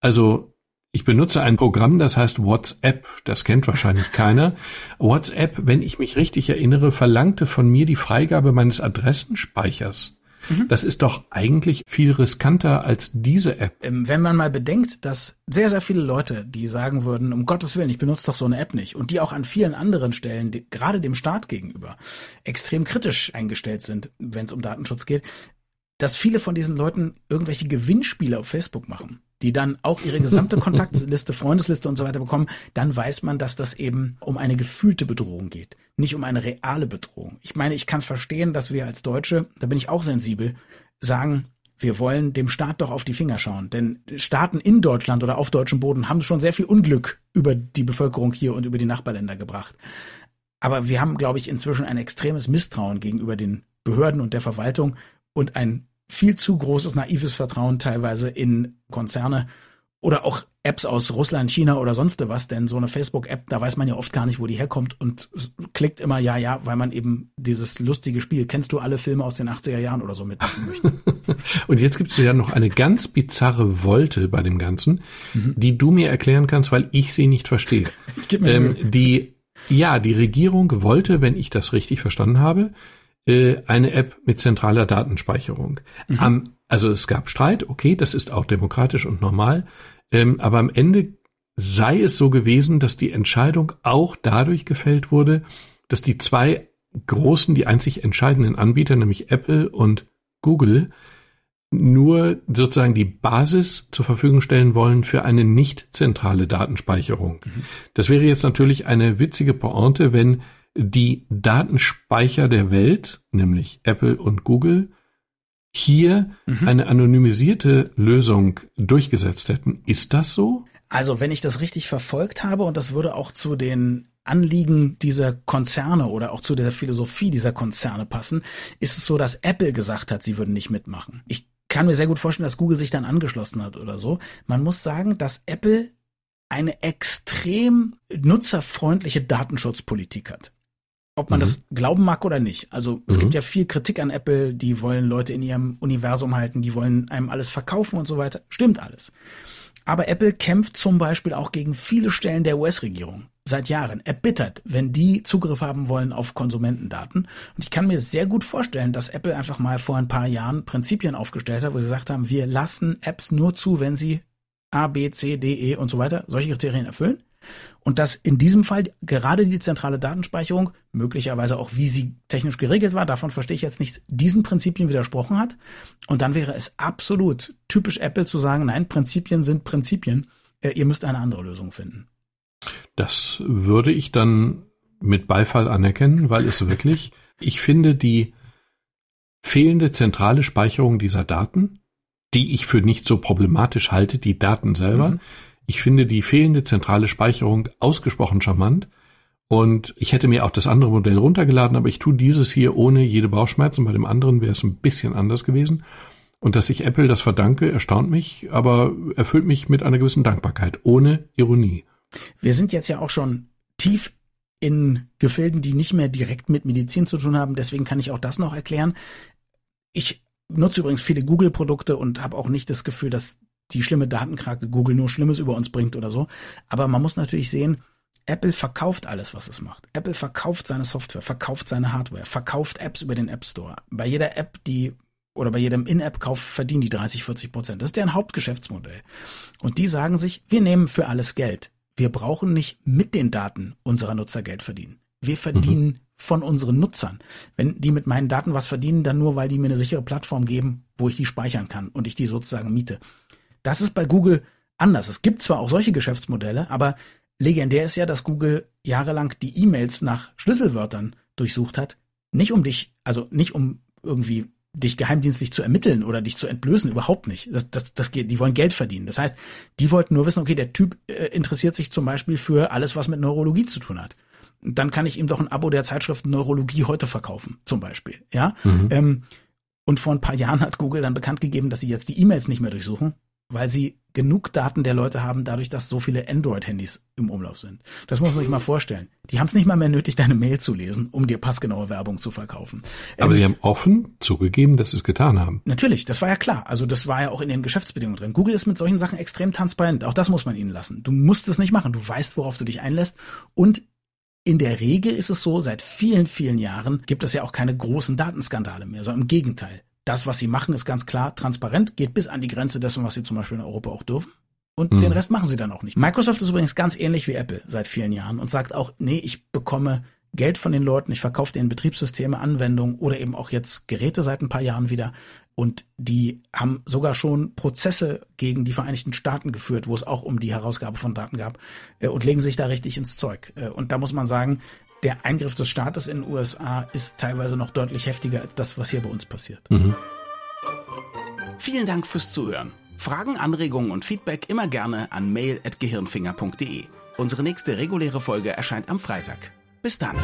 Also 0.00 0.54
ich 0.90 1.04
benutze 1.04 1.42
ein 1.42 1.56
Programm, 1.56 1.98
das 1.98 2.16
heißt 2.16 2.42
WhatsApp. 2.42 3.06
Das 3.24 3.44
kennt 3.44 3.66
wahrscheinlich 3.66 4.12
keiner. 4.12 4.54
WhatsApp, 4.98 5.56
wenn 5.62 5.82
ich 5.82 5.98
mich 5.98 6.16
richtig 6.16 6.48
erinnere, 6.48 6.92
verlangte 6.92 7.46
von 7.46 7.68
mir 7.68 7.86
die 7.86 7.96
Freigabe 7.96 8.52
meines 8.52 8.80
Adressenspeichers. 8.80 10.18
Mhm. 10.48 10.68
Das 10.68 10.84
ist 10.84 11.02
doch 11.02 11.24
eigentlich 11.30 11.82
viel 11.86 12.12
riskanter 12.12 12.84
als 12.84 13.10
diese 13.12 13.58
App. 13.58 13.76
Ähm, 13.82 14.08
wenn 14.08 14.20
man 14.20 14.36
mal 14.36 14.50
bedenkt, 14.50 15.04
dass 15.04 15.36
sehr, 15.46 15.68
sehr 15.68 15.80
viele 15.80 16.02
Leute, 16.02 16.44
die 16.44 16.68
sagen 16.68 17.04
würden, 17.04 17.32
um 17.32 17.46
Gottes 17.46 17.76
Willen, 17.76 17.90
ich 17.90 17.98
benutze 17.98 18.26
doch 18.26 18.34
so 18.34 18.44
eine 18.44 18.58
App 18.58 18.74
nicht, 18.74 18.96
und 18.96 19.10
die 19.10 19.20
auch 19.20 19.32
an 19.32 19.44
vielen 19.44 19.74
anderen 19.74 20.12
Stellen, 20.12 20.50
die, 20.50 20.68
gerade 20.68 21.00
dem 21.00 21.14
Staat 21.14 21.48
gegenüber, 21.48 21.96
extrem 22.44 22.84
kritisch 22.84 23.34
eingestellt 23.34 23.82
sind, 23.82 24.10
wenn 24.18 24.46
es 24.46 24.52
um 24.52 24.62
Datenschutz 24.62 25.06
geht, 25.06 25.22
dass 25.98 26.16
viele 26.16 26.40
von 26.40 26.54
diesen 26.54 26.76
Leuten 26.76 27.14
irgendwelche 27.28 27.68
Gewinnspiele 27.68 28.38
auf 28.38 28.48
Facebook 28.48 28.88
machen 28.88 29.20
die 29.44 29.52
dann 29.52 29.76
auch 29.82 30.00
ihre 30.00 30.20
gesamte 30.20 30.56
Kontaktliste, 30.56 31.34
Freundesliste 31.34 31.86
und 31.86 31.96
so 31.96 32.04
weiter 32.04 32.18
bekommen, 32.18 32.48
dann 32.72 32.96
weiß 32.96 33.22
man, 33.22 33.36
dass 33.36 33.56
das 33.56 33.74
eben 33.74 34.16
um 34.20 34.38
eine 34.38 34.56
gefühlte 34.56 35.04
Bedrohung 35.04 35.50
geht, 35.50 35.76
nicht 35.98 36.14
um 36.14 36.24
eine 36.24 36.42
reale 36.42 36.86
Bedrohung. 36.86 37.36
Ich 37.42 37.54
meine, 37.54 37.74
ich 37.74 37.84
kann 37.84 38.00
verstehen, 38.00 38.54
dass 38.54 38.72
wir 38.72 38.86
als 38.86 39.02
Deutsche, 39.02 39.44
da 39.58 39.66
bin 39.66 39.76
ich 39.76 39.90
auch 39.90 40.02
sensibel, 40.02 40.54
sagen, 40.98 41.44
wir 41.76 41.98
wollen 41.98 42.32
dem 42.32 42.48
Staat 42.48 42.80
doch 42.80 42.90
auf 42.90 43.04
die 43.04 43.12
Finger 43.12 43.38
schauen. 43.38 43.68
Denn 43.68 43.98
Staaten 44.16 44.60
in 44.60 44.80
Deutschland 44.80 45.22
oder 45.22 45.36
auf 45.36 45.50
deutschem 45.50 45.78
Boden 45.78 46.08
haben 46.08 46.22
schon 46.22 46.40
sehr 46.40 46.54
viel 46.54 46.64
Unglück 46.64 47.20
über 47.34 47.54
die 47.54 47.84
Bevölkerung 47.84 48.32
hier 48.32 48.54
und 48.54 48.64
über 48.64 48.78
die 48.78 48.86
Nachbarländer 48.86 49.36
gebracht. 49.36 49.76
Aber 50.60 50.88
wir 50.88 51.02
haben, 51.02 51.18
glaube 51.18 51.38
ich, 51.38 51.50
inzwischen 51.50 51.84
ein 51.84 51.98
extremes 51.98 52.48
Misstrauen 52.48 52.98
gegenüber 52.98 53.36
den 53.36 53.64
Behörden 53.82 54.22
und 54.22 54.32
der 54.32 54.40
Verwaltung 54.40 54.96
und 55.34 55.54
ein 55.54 55.86
viel 56.08 56.36
zu 56.36 56.56
großes 56.58 56.94
naives 56.94 57.32
Vertrauen 57.32 57.78
teilweise 57.78 58.28
in 58.28 58.80
Konzerne 58.90 59.48
oder 60.00 60.24
auch 60.24 60.44
Apps 60.62 60.84
aus 60.84 61.12
Russland, 61.12 61.50
China 61.50 61.78
oder 61.78 61.94
sonst 61.94 62.26
was, 62.28 62.46
denn 62.46 62.68
so 62.68 62.76
eine 62.76 62.88
Facebook-App, 62.88 63.48
da 63.48 63.60
weiß 63.60 63.76
man 63.76 63.88
ja 63.88 63.96
oft 63.96 64.12
gar 64.12 64.26
nicht, 64.26 64.38
wo 64.38 64.46
die 64.46 64.54
herkommt 64.54 64.98
und 65.00 65.30
klickt 65.72 66.00
immer 66.00 66.18
ja, 66.18 66.36
ja, 66.36 66.60
weil 66.64 66.76
man 66.76 66.92
eben 66.92 67.32
dieses 67.36 67.78
lustige 67.78 68.20
Spiel, 68.20 68.46
kennst 68.46 68.72
du 68.72 68.78
alle 68.78 68.98
Filme 68.98 69.24
aus 69.24 69.36
den 69.36 69.48
80er 69.48 69.78
Jahren 69.78 70.02
oder 70.02 70.14
so 70.14 70.24
mitmachen 70.24 70.66
möchte. 70.66 70.92
und 71.68 71.80
jetzt 71.80 71.98
gibt 71.98 72.12
es 72.12 72.18
ja 72.18 72.32
noch 72.32 72.50
eine 72.50 72.68
ganz 72.70 73.08
bizarre 73.08 73.82
Wolte 73.82 74.28
bei 74.28 74.42
dem 74.42 74.58
Ganzen, 74.58 75.02
mhm. 75.32 75.54
die 75.56 75.76
du 75.76 75.90
mir 75.90 76.08
erklären 76.08 76.46
kannst, 76.46 76.72
weil 76.72 76.88
ich 76.92 77.14
sie 77.14 77.26
nicht 77.26 77.48
verstehe. 77.48 77.88
ähm, 78.30 78.76
die, 78.90 79.34
ja, 79.68 79.98
die 79.98 80.14
Regierung 80.14 80.82
wollte, 80.82 81.20
wenn 81.20 81.36
ich 81.36 81.48
das 81.48 81.72
richtig 81.72 82.00
verstanden 82.00 82.40
habe, 82.40 82.72
äh, 83.26 83.56
eine 83.66 83.92
App 83.92 84.16
mit 84.26 84.40
zentraler 84.40 84.86
Datenspeicherung. 84.86 85.80
Mhm. 86.08 86.18
Am, 86.18 86.44
also 86.68 86.90
es 86.90 87.06
gab 87.06 87.28
Streit, 87.28 87.68
okay, 87.68 87.96
das 87.96 88.14
ist 88.14 88.30
auch 88.30 88.44
demokratisch 88.44 89.06
und 89.06 89.20
normal, 89.20 89.66
ähm, 90.12 90.40
aber 90.40 90.58
am 90.58 90.70
Ende 90.70 91.14
sei 91.56 92.00
es 92.00 92.18
so 92.18 92.30
gewesen, 92.30 92.80
dass 92.80 92.96
die 92.96 93.12
Entscheidung 93.12 93.72
auch 93.82 94.16
dadurch 94.16 94.64
gefällt 94.64 95.12
wurde, 95.12 95.42
dass 95.88 96.02
die 96.02 96.18
zwei 96.18 96.68
großen, 97.06 97.54
die 97.54 97.66
einzig 97.66 98.04
entscheidenden 98.04 98.56
Anbieter, 98.56 98.96
nämlich 98.96 99.30
Apple 99.30 99.68
und 99.68 100.06
Google, 100.40 100.90
nur 101.70 102.40
sozusagen 102.46 102.94
die 102.94 103.04
Basis 103.04 103.88
zur 103.90 104.04
Verfügung 104.04 104.40
stellen 104.40 104.74
wollen 104.74 105.02
für 105.02 105.24
eine 105.24 105.44
nicht 105.44 105.88
zentrale 105.92 106.46
Datenspeicherung. 106.46 107.40
Mhm. 107.44 107.62
Das 107.94 108.08
wäre 108.08 108.24
jetzt 108.24 108.44
natürlich 108.44 108.86
eine 108.86 109.18
witzige 109.18 109.54
Pointe, 109.54 110.12
wenn 110.12 110.42
die 110.74 111.26
Datenspeicher 111.30 112.48
der 112.48 112.70
Welt, 112.70 113.20
nämlich 113.30 113.80
Apple 113.84 114.16
und 114.16 114.44
Google, 114.44 114.90
hier 115.70 116.30
mhm. 116.46 116.68
eine 116.68 116.86
anonymisierte 116.86 117.90
Lösung 117.96 118.60
durchgesetzt 118.76 119.48
hätten. 119.48 119.82
Ist 119.86 120.14
das 120.14 120.32
so? 120.32 120.64
Also, 120.88 121.18
wenn 121.18 121.32
ich 121.32 121.40
das 121.40 121.60
richtig 121.60 121.88
verfolgt 121.88 122.44
habe, 122.44 122.64
und 122.64 122.76
das 122.76 122.92
würde 122.92 123.14
auch 123.14 123.32
zu 123.32 123.56
den 123.56 124.08
Anliegen 124.22 124.98
dieser 125.00 125.32
Konzerne 125.32 126.06
oder 126.06 126.32
auch 126.32 126.40
zu 126.40 126.54
der 126.54 126.70
Philosophie 126.72 127.30
dieser 127.30 127.52
Konzerne 127.52 128.06
passen, 128.06 128.42
ist 128.80 128.96
es 128.96 129.04
so, 129.04 129.18
dass 129.18 129.34
Apple 129.36 129.72
gesagt 129.72 130.10
hat, 130.10 130.22
sie 130.22 130.38
würden 130.38 130.54
nicht 130.54 130.70
mitmachen. 130.70 131.22
Ich 131.26 131.50
kann 131.68 131.86
mir 131.86 131.96
sehr 131.96 132.06
gut 132.06 132.18
vorstellen, 132.18 132.44
dass 132.44 132.56
Google 132.56 132.78
sich 132.78 132.90
dann 132.90 133.04
angeschlossen 133.04 133.62
hat 133.62 133.76
oder 133.76 133.98
so. 133.98 134.18
Man 134.46 134.62
muss 134.62 134.82
sagen, 134.82 135.18
dass 135.18 135.42
Apple 135.46 135.90
eine 136.48 136.82
extrem 136.82 137.96
nutzerfreundliche 138.16 139.22
Datenschutzpolitik 139.22 140.30
hat. 140.30 140.52
Ob 141.16 141.30
man 141.30 141.38
mhm. 141.38 141.44
das 141.44 141.62
glauben 141.70 142.04
mag 142.04 142.24
oder 142.24 142.40
nicht. 142.40 142.72
Also 142.72 143.02
es 143.06 143.16
mhm. 143.16 143.20
gibt 143.20 143.34
ja 143.34 143.40
viel 143.40 143.66
Kritik 143.66 144.00
an 144.00 144.10
Apple, 144.10 144.54
die 144.54 144.80
wollen 144.80 145.04
Leute 145.04 145.32
in 145.32 145.42
ihrem 145.42 145.76
Universum 145.80 146.34
halten, 146.34 146.62
die 146.62 146.74
wollen 146.74 147.08
einem 147.10 147.30
alles 147.30 147.50
verkaufen 147.50 147.98
und 147.98 148.08
so 148.08 148.18
weiter. 148.18 148.42
Stimmt 148.48 148.80
alles. 148.80 149.12
Aber 149.84 150.08
Apple 150.08 150.32
kämpft 150.32 150.76
zum 150.76 150.98
Beispiel 150.98 151.34
auch 151.34 151.52
gegen 151.52 151.74
viele 151.74 152.10
Stellen 152.10 152.42
der 152.42 152.58
US-Regierung 152.58 153.26
seit 153.46 153.68
Jahren 153.68 154.00
erbittert, 154.00 154.62
wenn 154.64 154.92
die 154.92 155.22
Zugriff 155.22 155.60
haben 155.60 155.88
wollen 155.88 156.14
auf 156.14 156.32
Konsumentendaten. 156.32 157.28
Und 157.56 157.62
ich 157.62 157.70
kann 157.70 157.86
mir 157.86 158.00
sehr 158.00 158.26
gut 158.26 158.42
vorstellen, 158.42 158.94
dass 158.94 159.10
Apple 159.10 159.36
einfach 159.36 159.58
mal 159.58 159.78
vor 159.78 159.98
ein 159.98 160.08
paar 160.08 160.26
Jahren 160.26 160.64
Prinzipien 160.64 161.14
aufgestellt 161.14 161.62
hat, 161.62 161.74
wo 161.74 161.78
sie 161.78 161.84
gesagt 161.84 162.08
haben, 162.08 162.30
wir 162.30 162.46
lassen 162.46 162.96
Apps 163.02 163.30
nur 163.30 163.54
zu, 163.54 163.80
wenn 163.80 163.96
sie 163.96 164.22
A, 164.70 164.86
B, 164.86 165.10
C, 165.10 165.36
D, 165.36 165.54
E 165.54 165.76
und 165.76 165.90
so 165.90 165.98
weiter 165.98 166.24
solche 166.26 166.50
Kriterien 166.50 166.86
erfüllen. 166.86 167.22
Und 167.80 167.98
dass 167.98 168.14
in 168.14 168.38
diesem 168.38 168.64
Fall 168.64 168.90
gerade 169.02 169.46
die 169.46 169.58
zentrale 169.58 169.98
Datenspeicherung, 169.98 170.70
möglicherweise 170.92 171.58
auch 171.58 171.70
wie 171.74 171.88
sie 171.88 172.14
technisch 172.28 172.56
geregelt 172.56 172.94
war, 172.94 173.06
davon 173.06 173.30
verstehe 173.30 173.54
ich 173.54 173.62
jetzt 173.62 173.80
nicht, 173.80 174.02
diesen 174.08 174.42
Prinzipien 174.42 174.88
widersprochen 174.88 175.38
hat. 175.38 175.56
Und 176.06 176.22
dann 176.22 176.34
wäre 176.34 176.54
es 176.54 176.74
absolut 176.78 177.54
typisch 177.68 177.98
Apple 177.98 178.24
zu 178.24 178.38
sagen, 178.38 178.66
nein, 178.66 178.88
Prinzipien 178.88 179.42
sind 179.42 179.64
Prinzipien, 179.64 180.28
äh, 180.60 180.70
ihr 180.70 180.86
müsst 180.86 181.04
eine 181.04 181.18
andere 181.18 181.42
Lösung 181.42 181.72
finden. 181.72 182.08
Das 182.96 183.42
würde 183.46 183.92
ich 183.92 184.12
dann 184.12 184.62
mit 185.00 185.26
Beifall 185.26 185.68
anerkennen, 185.68 186.30
weil 186.30 186.46
es 186.46 186.66
wirklich, 186.68 187.12
ich 187.40 187.60
finde 187.60 187.94
die 187.94 188.34
fehlende 189.42 189.92
zentrale 189.92 190.42
Speicherung 190.42 190.98
dieser 190.98 191.24
Daten, 191.24 191.80
die 192.32 192.54
ich 192.54 192.66
für 192.66 192.80
nicht 192.80 193.06
so 193.06 193.18
problematisch 193.18 193.92
halte, 193.92 194.18
die 194.18 194.38
Daten 194.38 194.74
selber, 194.74 195.10
mhm 195.10 195.20
ich 195.66 195.82
finde 195.82 196.06
die 196.06 196.22
fehlende 196.22 196.64
zentrale 196.64 197.08
Speicherung 197.08 197.68
ausgesprochen 197.80 198.40
charmant. 198.40 198.88
Und 199.48 199.94
ich 199.96 200.12
hätte 200.12 200.26
mir 200.26 200.44
auch 200.44 200.50
das 200.50 200.66
andere 200.66 200.90
Modell 200.90 201.18
runtergeladen, 201.18 201.76
aber 201.76 201.88
ich 201.88 201.98
tue 201.98 202.14
dieses 202.14 202.50
hier 202.50 202.76
ohne 202.76 203.02
jede 203.02 203.28
Bauchschmerzen. 203.28 203.84
Bei 203.84 203.92
dem 203.92 204.06
anderen 204.06 204.40
wäre 204.40 204.52
es 204.52 204.62
ein 204.62 204.76
bisschen 204.76 205.12
anders 205.12 205.44
gewesen. 205.44 205.84
Und 206.40 206.56
dass 206.56 206.70
ich 206.70 206.84
Apple 206.84 207.08
das 207.08 207.22
verdanke, 207.22 207.70
erstaunt 207.70 208.10
mich, 208.10 208.48
aber 208.50 208.92
erfüllt 209.16 209.44
mich 209.44 209.68
mit 209.68 209.82
einer 209.82 209.98
gewissen 209.98 210.22
Dankbarkeit, 210.22 210.80
ohne 210.82 211.28
Ironie. 211.36 211.84
Wir 212.40 212.54
sind 212.54 212.72
jetzt 212.72 212.88
ja 212.88 212.98
auch 212.98 213.10
schon 213.10 213.46
tief 213.78 214.12
in 214.60 215.08
Gefilden, 215.18 215.60
die 215.62 215.74
nicht 215.74 215.92
mehr 215.92 216.08
direkt 216.08 216.48
mit 216.48 216.64
Medizin 216.64 217.06
zu 217.06 217.18
tun 217.18 217.36
haben. 217.36 217.54
Deswegen 217.54 217.84
kann 217.84 218.00
ich 218.00 218.10
auch 218.10 218.18
das 218.18 218.38
noch 218.38 218.54
erklären. 218.54 218.94
Ich 219.92 220.22
nutze 220.48 220.80
übrigens 220.80 221.02
viele 221.02 221.24
Google-Produkte 221.24 221.96
und 221.96 222.22
habe 222.22 222.36
auch 222.36 222.48
nicht 222.48 222.70
das 222.70 222.84
Gefühl, 222.84 223.10
dass 223.10 223.36
die 223.72 223.82
schlimme 223.82 224.08
Datenkrake 224.08 224.68
Google 224.68 224.94
nur 224.94 225.08
Schlimmes 225.08 225.38
über 225.38 225.56
uns 225.56 225.70
bringt 225.70 225.96
oder 225.96 226.10
so. 226.10 226.28
Aber 226.68 226.88
man 226.88 227.02
muss 227.02 227.16
natürlich 227.16 227.50
sehen, 227.50 227.78
Apple 228.26 228.52
verkauft 228.52 229.06
alles, 229.06 229.34
was 229.34 229.48
es 229.48 229.60
macht. 229.60 229.86
Apple 229.92 230.14
verkauft 230.14 230.66
seine 230.66 230.84
Software, 230.84 231.22
verkauft 231.22 231.68
seine 231.68 231.92
Hardware, 231.92 232.24
verkauft 232.24 232.78
Apps 232.78 233.02
über 233.02 233.14
den 233.14 233.28
App 233.28 233.44
Store. 233.44 233.76
Bei 233.90 234.06
jeder 234.06 234.36
App, 234.36 234.62
die 234.64 234.94
oder 235.34 235.50
bei 235.50 235.58
jedem 235.58 235.86
In-App-Kauf 235.86 236.38
verdienen 236.38 236.80
die 236.80 236.88
30, 236.88 237.24
40 237.24 237.52
Prozent. 237.52 237.82
Das 237.82 237.88
ist 237.88 237.96
deren 237.96 238.14
Hauptgeschäftsmodell. 238.14 239.02
Und 239.62 239.78
die 239.78 239.88
sagen 239.88 240.16
sich, 240.16 240.44
wir 240.48 240.60
nehmen 240.60 240.86
für 240.86 241.08
alles 241.08 241.34
Geld. 241.34 241.72
Wir 241.96 242.10
brauchen 242.10 242.52
nicht 242.52 242.78
mit 242.84 243.14
den 243.14 243.30
Daten 243.30 243.74
unserer 243.82 244.14
Nutzer 244.14 244.42
Geld 244.42 244.62
verdienen. 244.62 245.00
Wir 245.20 245.36
verdienen 245.36 245.86
mhm. 245.86 246.00
von 246.16 246.42
unseren 246.42 246.78
Nutzern. 246.78 247.18
Wenn 247.56 247.80
die 247.80 247.90
mit 247.90 248.06
meinen 248.06 248.28
Daten 248.28 248.54
was 248.54 248.66
verdienen, 248.66 249.02
dann 249.02 249.18
nur, 249.18 249.36
weil 249.36 249.48
die 249.48 249.58
mir 249.58 249.66
eine 249.66 249.76
sichere 249.76 250.02
Plattform 250.02 250.44
geben, 250.44 250.84
wo 250.96 251.08
ich 251.08 251.16
die 251.16 251.24
speichern 251.24 251.68
kann 251.68 251.88
und 251.88 252.06
ich 252.06 252.14
die 252.14 252.26
sozusagen 252.26 252.72
miete. 252.72 253.00
Das 253.64 253.80
ist 253.80 253.94
bei 253.94 254.04
Google 254.04 254.44
anders. 254.78 255.08
Es 255.08 255.22
gibt 255.22 255.42
zwar 255.42 255.58
auch 255.58 255.68
solche 255.68 255.90
Geschäftsmodelle, 255.90 256.70
aber 256.70 256.94
legendär 257.40 257.84
ist 257.84 257.96
ja, 257.96 258.06
dass 258.06 258.22
Google 258.22 258.68
jahrelang 258.86 259.34
die 259.42 259.58
E-Mails 259.58 260.02
nach 260.02 260.30
Schlüsselwörtern 260.36 261.16
durchsucht 261.34 261.78
hat. 261.78 261.96
Nicht 262.30 262.52
um 262.52 262.62
dich, 262.62 262.92
also 263.02 263.26
nicht 263.30 263.54
um 263.54 263.80
irgendwie 264.02 264.46
dich 264.74 264.96
geheimdienstlich 264.96 265.52
zu 265.52 265.62
ermitteln 265.62 266.02
oder 266.02 266.20
dich 266.20 266.36
zu 266.36 266.46
entblößen, 266.46 266.90
überhaupt 266.90 267.26
nicht. 267.26 267.48
Das, 267.52 267.70
das, 267.70 267.94
das 267.94 268.10
geht, 268.10 268.30
die 268.30 268.40
wollen 268.40 268.54
Geld 268.54 268.72
verdienen. 268.72 269.06
Das 269.06 269.18
heißt, 269.18 269.36
die 269.78 269.90
wollten 269.90 270.14
nur 270.14 270.26
wissen, 270.26 270.40
okay, 270.40 270.56
der 270.56 270.72
Typ 270.72 270.98
äh, 271.06 271.26
interessiert 271.26 271.74
sich 271.74 271.92
zum 271.92 272.04
Beispiel 272.04 272.36
für 272.36 272.72
alles, 272.72 272.96
was 272.96 273.08
mit 273.08 273.20
Neurologie 273.20 273.66
zu 273.66 273.78
tun 273.78 274.02
hat. 274.02 274.16
Dann 274.62 274.90
kann 274.90 275.06
ich 275.06 275.18
ihm 275.18 275.26
doch 275.26 275.40
ein 275.40 275.48
Abo 275.48 275.70
der 275.70 275.84
Zeitschrift 275.84 276.26
Neurologie 276.26 276.84
heute 276.84 277.06
verkaufen, 277.06 277.58
zum 277.64 277.80
Beispiel. 277.80 278.16
Ja. 278.32 278.56
Mhm. 278.64 278.88
Ähm, 278.90 279.22
und 279.84 280.00
vor 280.00 280.12
ein 280.12 280.20
paar 280.20 280.34
Jahren 280.34 280.60
hat 280.60 280.78
Google 280.78 281.02
dann 281.02 281.14
bekannt 281.14 281.40
gegeben, 281.40 281.70
dass 281.70 281.80
sie 281.80 281.88
jetzt 281.88 282.08
die 282.08 282.18
E-Mails 282.18 282.48
nicht 282.48 282.60
mehr 282.60 282.70
durchsuchen, 282.70 283.14
weil 283.48 283.68
sie 283.68 283.98
genug 284.14 284.52
Daten 284.52 284.84
der 284.84 284.94
Leute 284.94 285.24
haben, 285.24 285.44
dadurch, 285.44 285.68
dass 285.68 285.88
so 285.88 285.98
viele 285.98 286.28
Android-Handys 286.28 287.02
im 287.16 287.30
Umlauf 287.30 287.58
sind. 287.58 287.82
Das 288.06 288.20
muss 288.20 288.30
man 288.30 288.40
sich 288.40 288.48
mal 288.48 288.60
vorstellen. 288.60 289.08
Die 289.30 289.40
haben 289.40 289.48
es 289.48 289.54
nicht 289.54 289.66
mal 289.66 289.76
mehr 289.76 289.88
nötig, 289.88 290.14
deine 290.14 290.36
Mail 290.36 290.60
zu 290.60 290.72
lesen, 290.72 291.08
um 291.10 291.26
dir 291.26 291.38
passgenaue 291.38 291.88
Werbung 291.88 292.18
zu 292.18 292.30
verkaufen. 292.30 292.82
Aber 293.18 293.32
ähm, 293.32 293.32
sie 293.32 293.44
haben 293.44 293.56
offen 293.60 294.16
zugegeben, 294.20 294.76
dass 294.76 294.92
sie 294.92 294.98
es 294.98 295.04
getan 295.04 295.40
haben. 295.40 295.62
Natürlich, 295.64 296.04
das 296.04 296.22
war 296.22 296.28
ja 296.28 296.36
klar. 296.36 296.64
Also 296.68 296.86
das 296.86 297.08
war 297.08 297.22
ja 297.22 297.30
auch 297.30 297.40
in 297.40 297.48
den 297.48 297.62
Geschäftsbedingungen 297.62 298.16
drin. 298.16 298.32
Google 298.32 298.54
ist 298.54 298.66
mit 298.66 298.78
solchen 298.78 299.00
Sachen 299.00 299.18
extrem 299.18 299.52
transparent. 299.52 300.04
Auch 300.04 300.14
das 300.14 300.28
muss 300.28 300.46
man 300.46 300.54
ihnen 300.54 300.70
lassen. 300.70 301.02
Du 301.02 301.10
musst 301.10 301.48
es 301.48 301.58
nicht 301.58 301.72
machen. 301.72 301.92
Du 301.92 302.08
weißt, 302.08 302.36
worauf 302.36 302.56
du 302.56 302.64
dich 302.64 302.80
einlässt. 302.80 303.16
Und 303.54 303.82
in 304.44 304.58
der 304.58 304.78
Regel 304.80 305.14
ist 305.14 305.30
es 305.30 305.42
so, 305.42 305.60
seit 305.60 305.82
vielen, 305.82 306.26
vielen 306.26 306.58
Jahren 306.58 307.02
gibt 307.06 307.24
es 307.24 307.32
ja 307.32 307.42
auch 307.42 307.52
keine 307.52 307.76
großen 307.76 308.16
Datenskandale 308.16 308.86
mehr, 308.86 309.02
sondern 309.02 309.22
im 309.22 309.28
Gegenteil 309.28 309.82
das, 310.04 310.26
was 310.26 310.38
sie 310.38 310.48
machen, 310.48 310.74
ist 310.74 310.84
ganz 310.84 311.06
klar 311.06 311.34
transparent, 311.34 311.96
geht 311.96 312.14
bis 312.14 312.26
an 312.26 312.40
die 312.40 312.48
Grenze 312.48 312.80
dessen, 312.80 313.04
was 313.04 313.14
sie 313.14 313.22
zum 313.22 313.36
Beispiel 313.36 313.58
in 313.58 313.64
Europa 313.64 313.90
auch 313.90 314.02
dürfen. 314.02 314.32
Und 314.76 314.92
mhm. 314.92 315.00
den 315.00 315.12
Rest 315.12 315.30
machen 315.30 315.48
sie 315.48 315.56
dann 315.56 315.72
auch 315.72 315.82
nicht. 315.82 315.96
Microsoft 315.96 316.42
ist 316.42 316.48
übrigens 316.48 316.74
ganz 316.74 316.96
ähnlich 316.96 317.28
wie 317.28 317.34
Apple 317.34 317.62
seit 317.66 317.86
vielen 317.86 318.12
Jahren 318.12 318.38
und 318.38 318.50
sagt 318.50 318.74
auch, 318.74 318.92
nee, 318.98 319.18
ich 319.18 319.50
bekomme 319.50 320.04
Geld 320.34 320.58
von 320.58 320.72
den 320.72 320.82
Leuten, 320.82 321.12
ich 321.12 321.20
verkaufe 321.20 321.52
denen 321.52 321.68
Betriebssysteme, 321.68 322.38
Anwendungen 322.38 322.96
oder 322.98 323.20
eben 323.20 323.36
auch 323.36 323.50
jetzt 323.50 323.86
Geräte 323.86 324.24
seit 324.24 324.42
ein 324.42 324.48
paar 324.48 324.60
Jahren 324.60 324.90
wieder. 324.90 325.12
Und 325.54 325.86
die 325.96 326.42
haben 326.52 326.82
sogar 326.84 327.14
schon 327.14 327.54
Prozesse 327.54 328.26
gegen 328.36 328.64
die 328.64 328.72
Vereinigten 328.72 329.12
Staaten 329.12 329.52
geführt, 329.52 329.86
wo 329.86 329.94
es 329.94 330.02
auch 330.02 330.22
um 330.22 330.40
die 330.40 330.52
Herausgabe 330.52 330.98
von 330.98 331.14
Daten 331.14 331.36
gab 331.36 331.58
äh, 332.00 332.08
und 332.08 332.24
legen 332.24 332.40
sich 332.40 332.56
da 332.56 332.66
richtig 332.66 332.98
ins 332.98 333.16
Zeug. 333.16 333.52
Äh, 333.54 333.68
und 333.68 333.92
da 333.92 333.98
muss 333.98 334.12
man 334.12 334.26
sagen, 334.26 334.58
der 335.04 335.24
Eingriff 335.24 335.54
des 335.54 335.68
Staates 335.68 336.08
in 336.08 336.22
den 336.22 336.32
USA 336.32 336.88
ist 336.92 337.18
teilweise 337.18 337.56
noch 337.56 337.70
deutlich 337.70 338.06
heftiger 338.06 338.40
als 338.40 338.54
das, 338.54 338.78
was 338.78 338.90
hier 338.90 339.00
bei 339.00 339.10
uns 339.10 339.26
passiert. 339.26 339.70
Mhm. 339.70 339.94
Vielen 341.58 341.86
Dank 341.86 342.06
fürs 342.06 342.30
Zuhören. 342.30 342.72
Fragen, 342.96 343.36
Anregungen 343.36 343.90
und 343.90 344.04
Feedback 344.04 344.48
immer 344.48 344.66
gerne 344.66 345.12
an 345.12 345.32
mail.gehirnfinger.de. 345.32 346.84
Unsere 347.16 347.42
nächste 347.42 347.76
reguläre 347.76 348.20
Folge 348.20 348.50
erscheint 348.50 348.88
am 348.88 348.98
Freitag. 348.98 349.52
Bis 349.82 349.98
dann. 349.98 350.16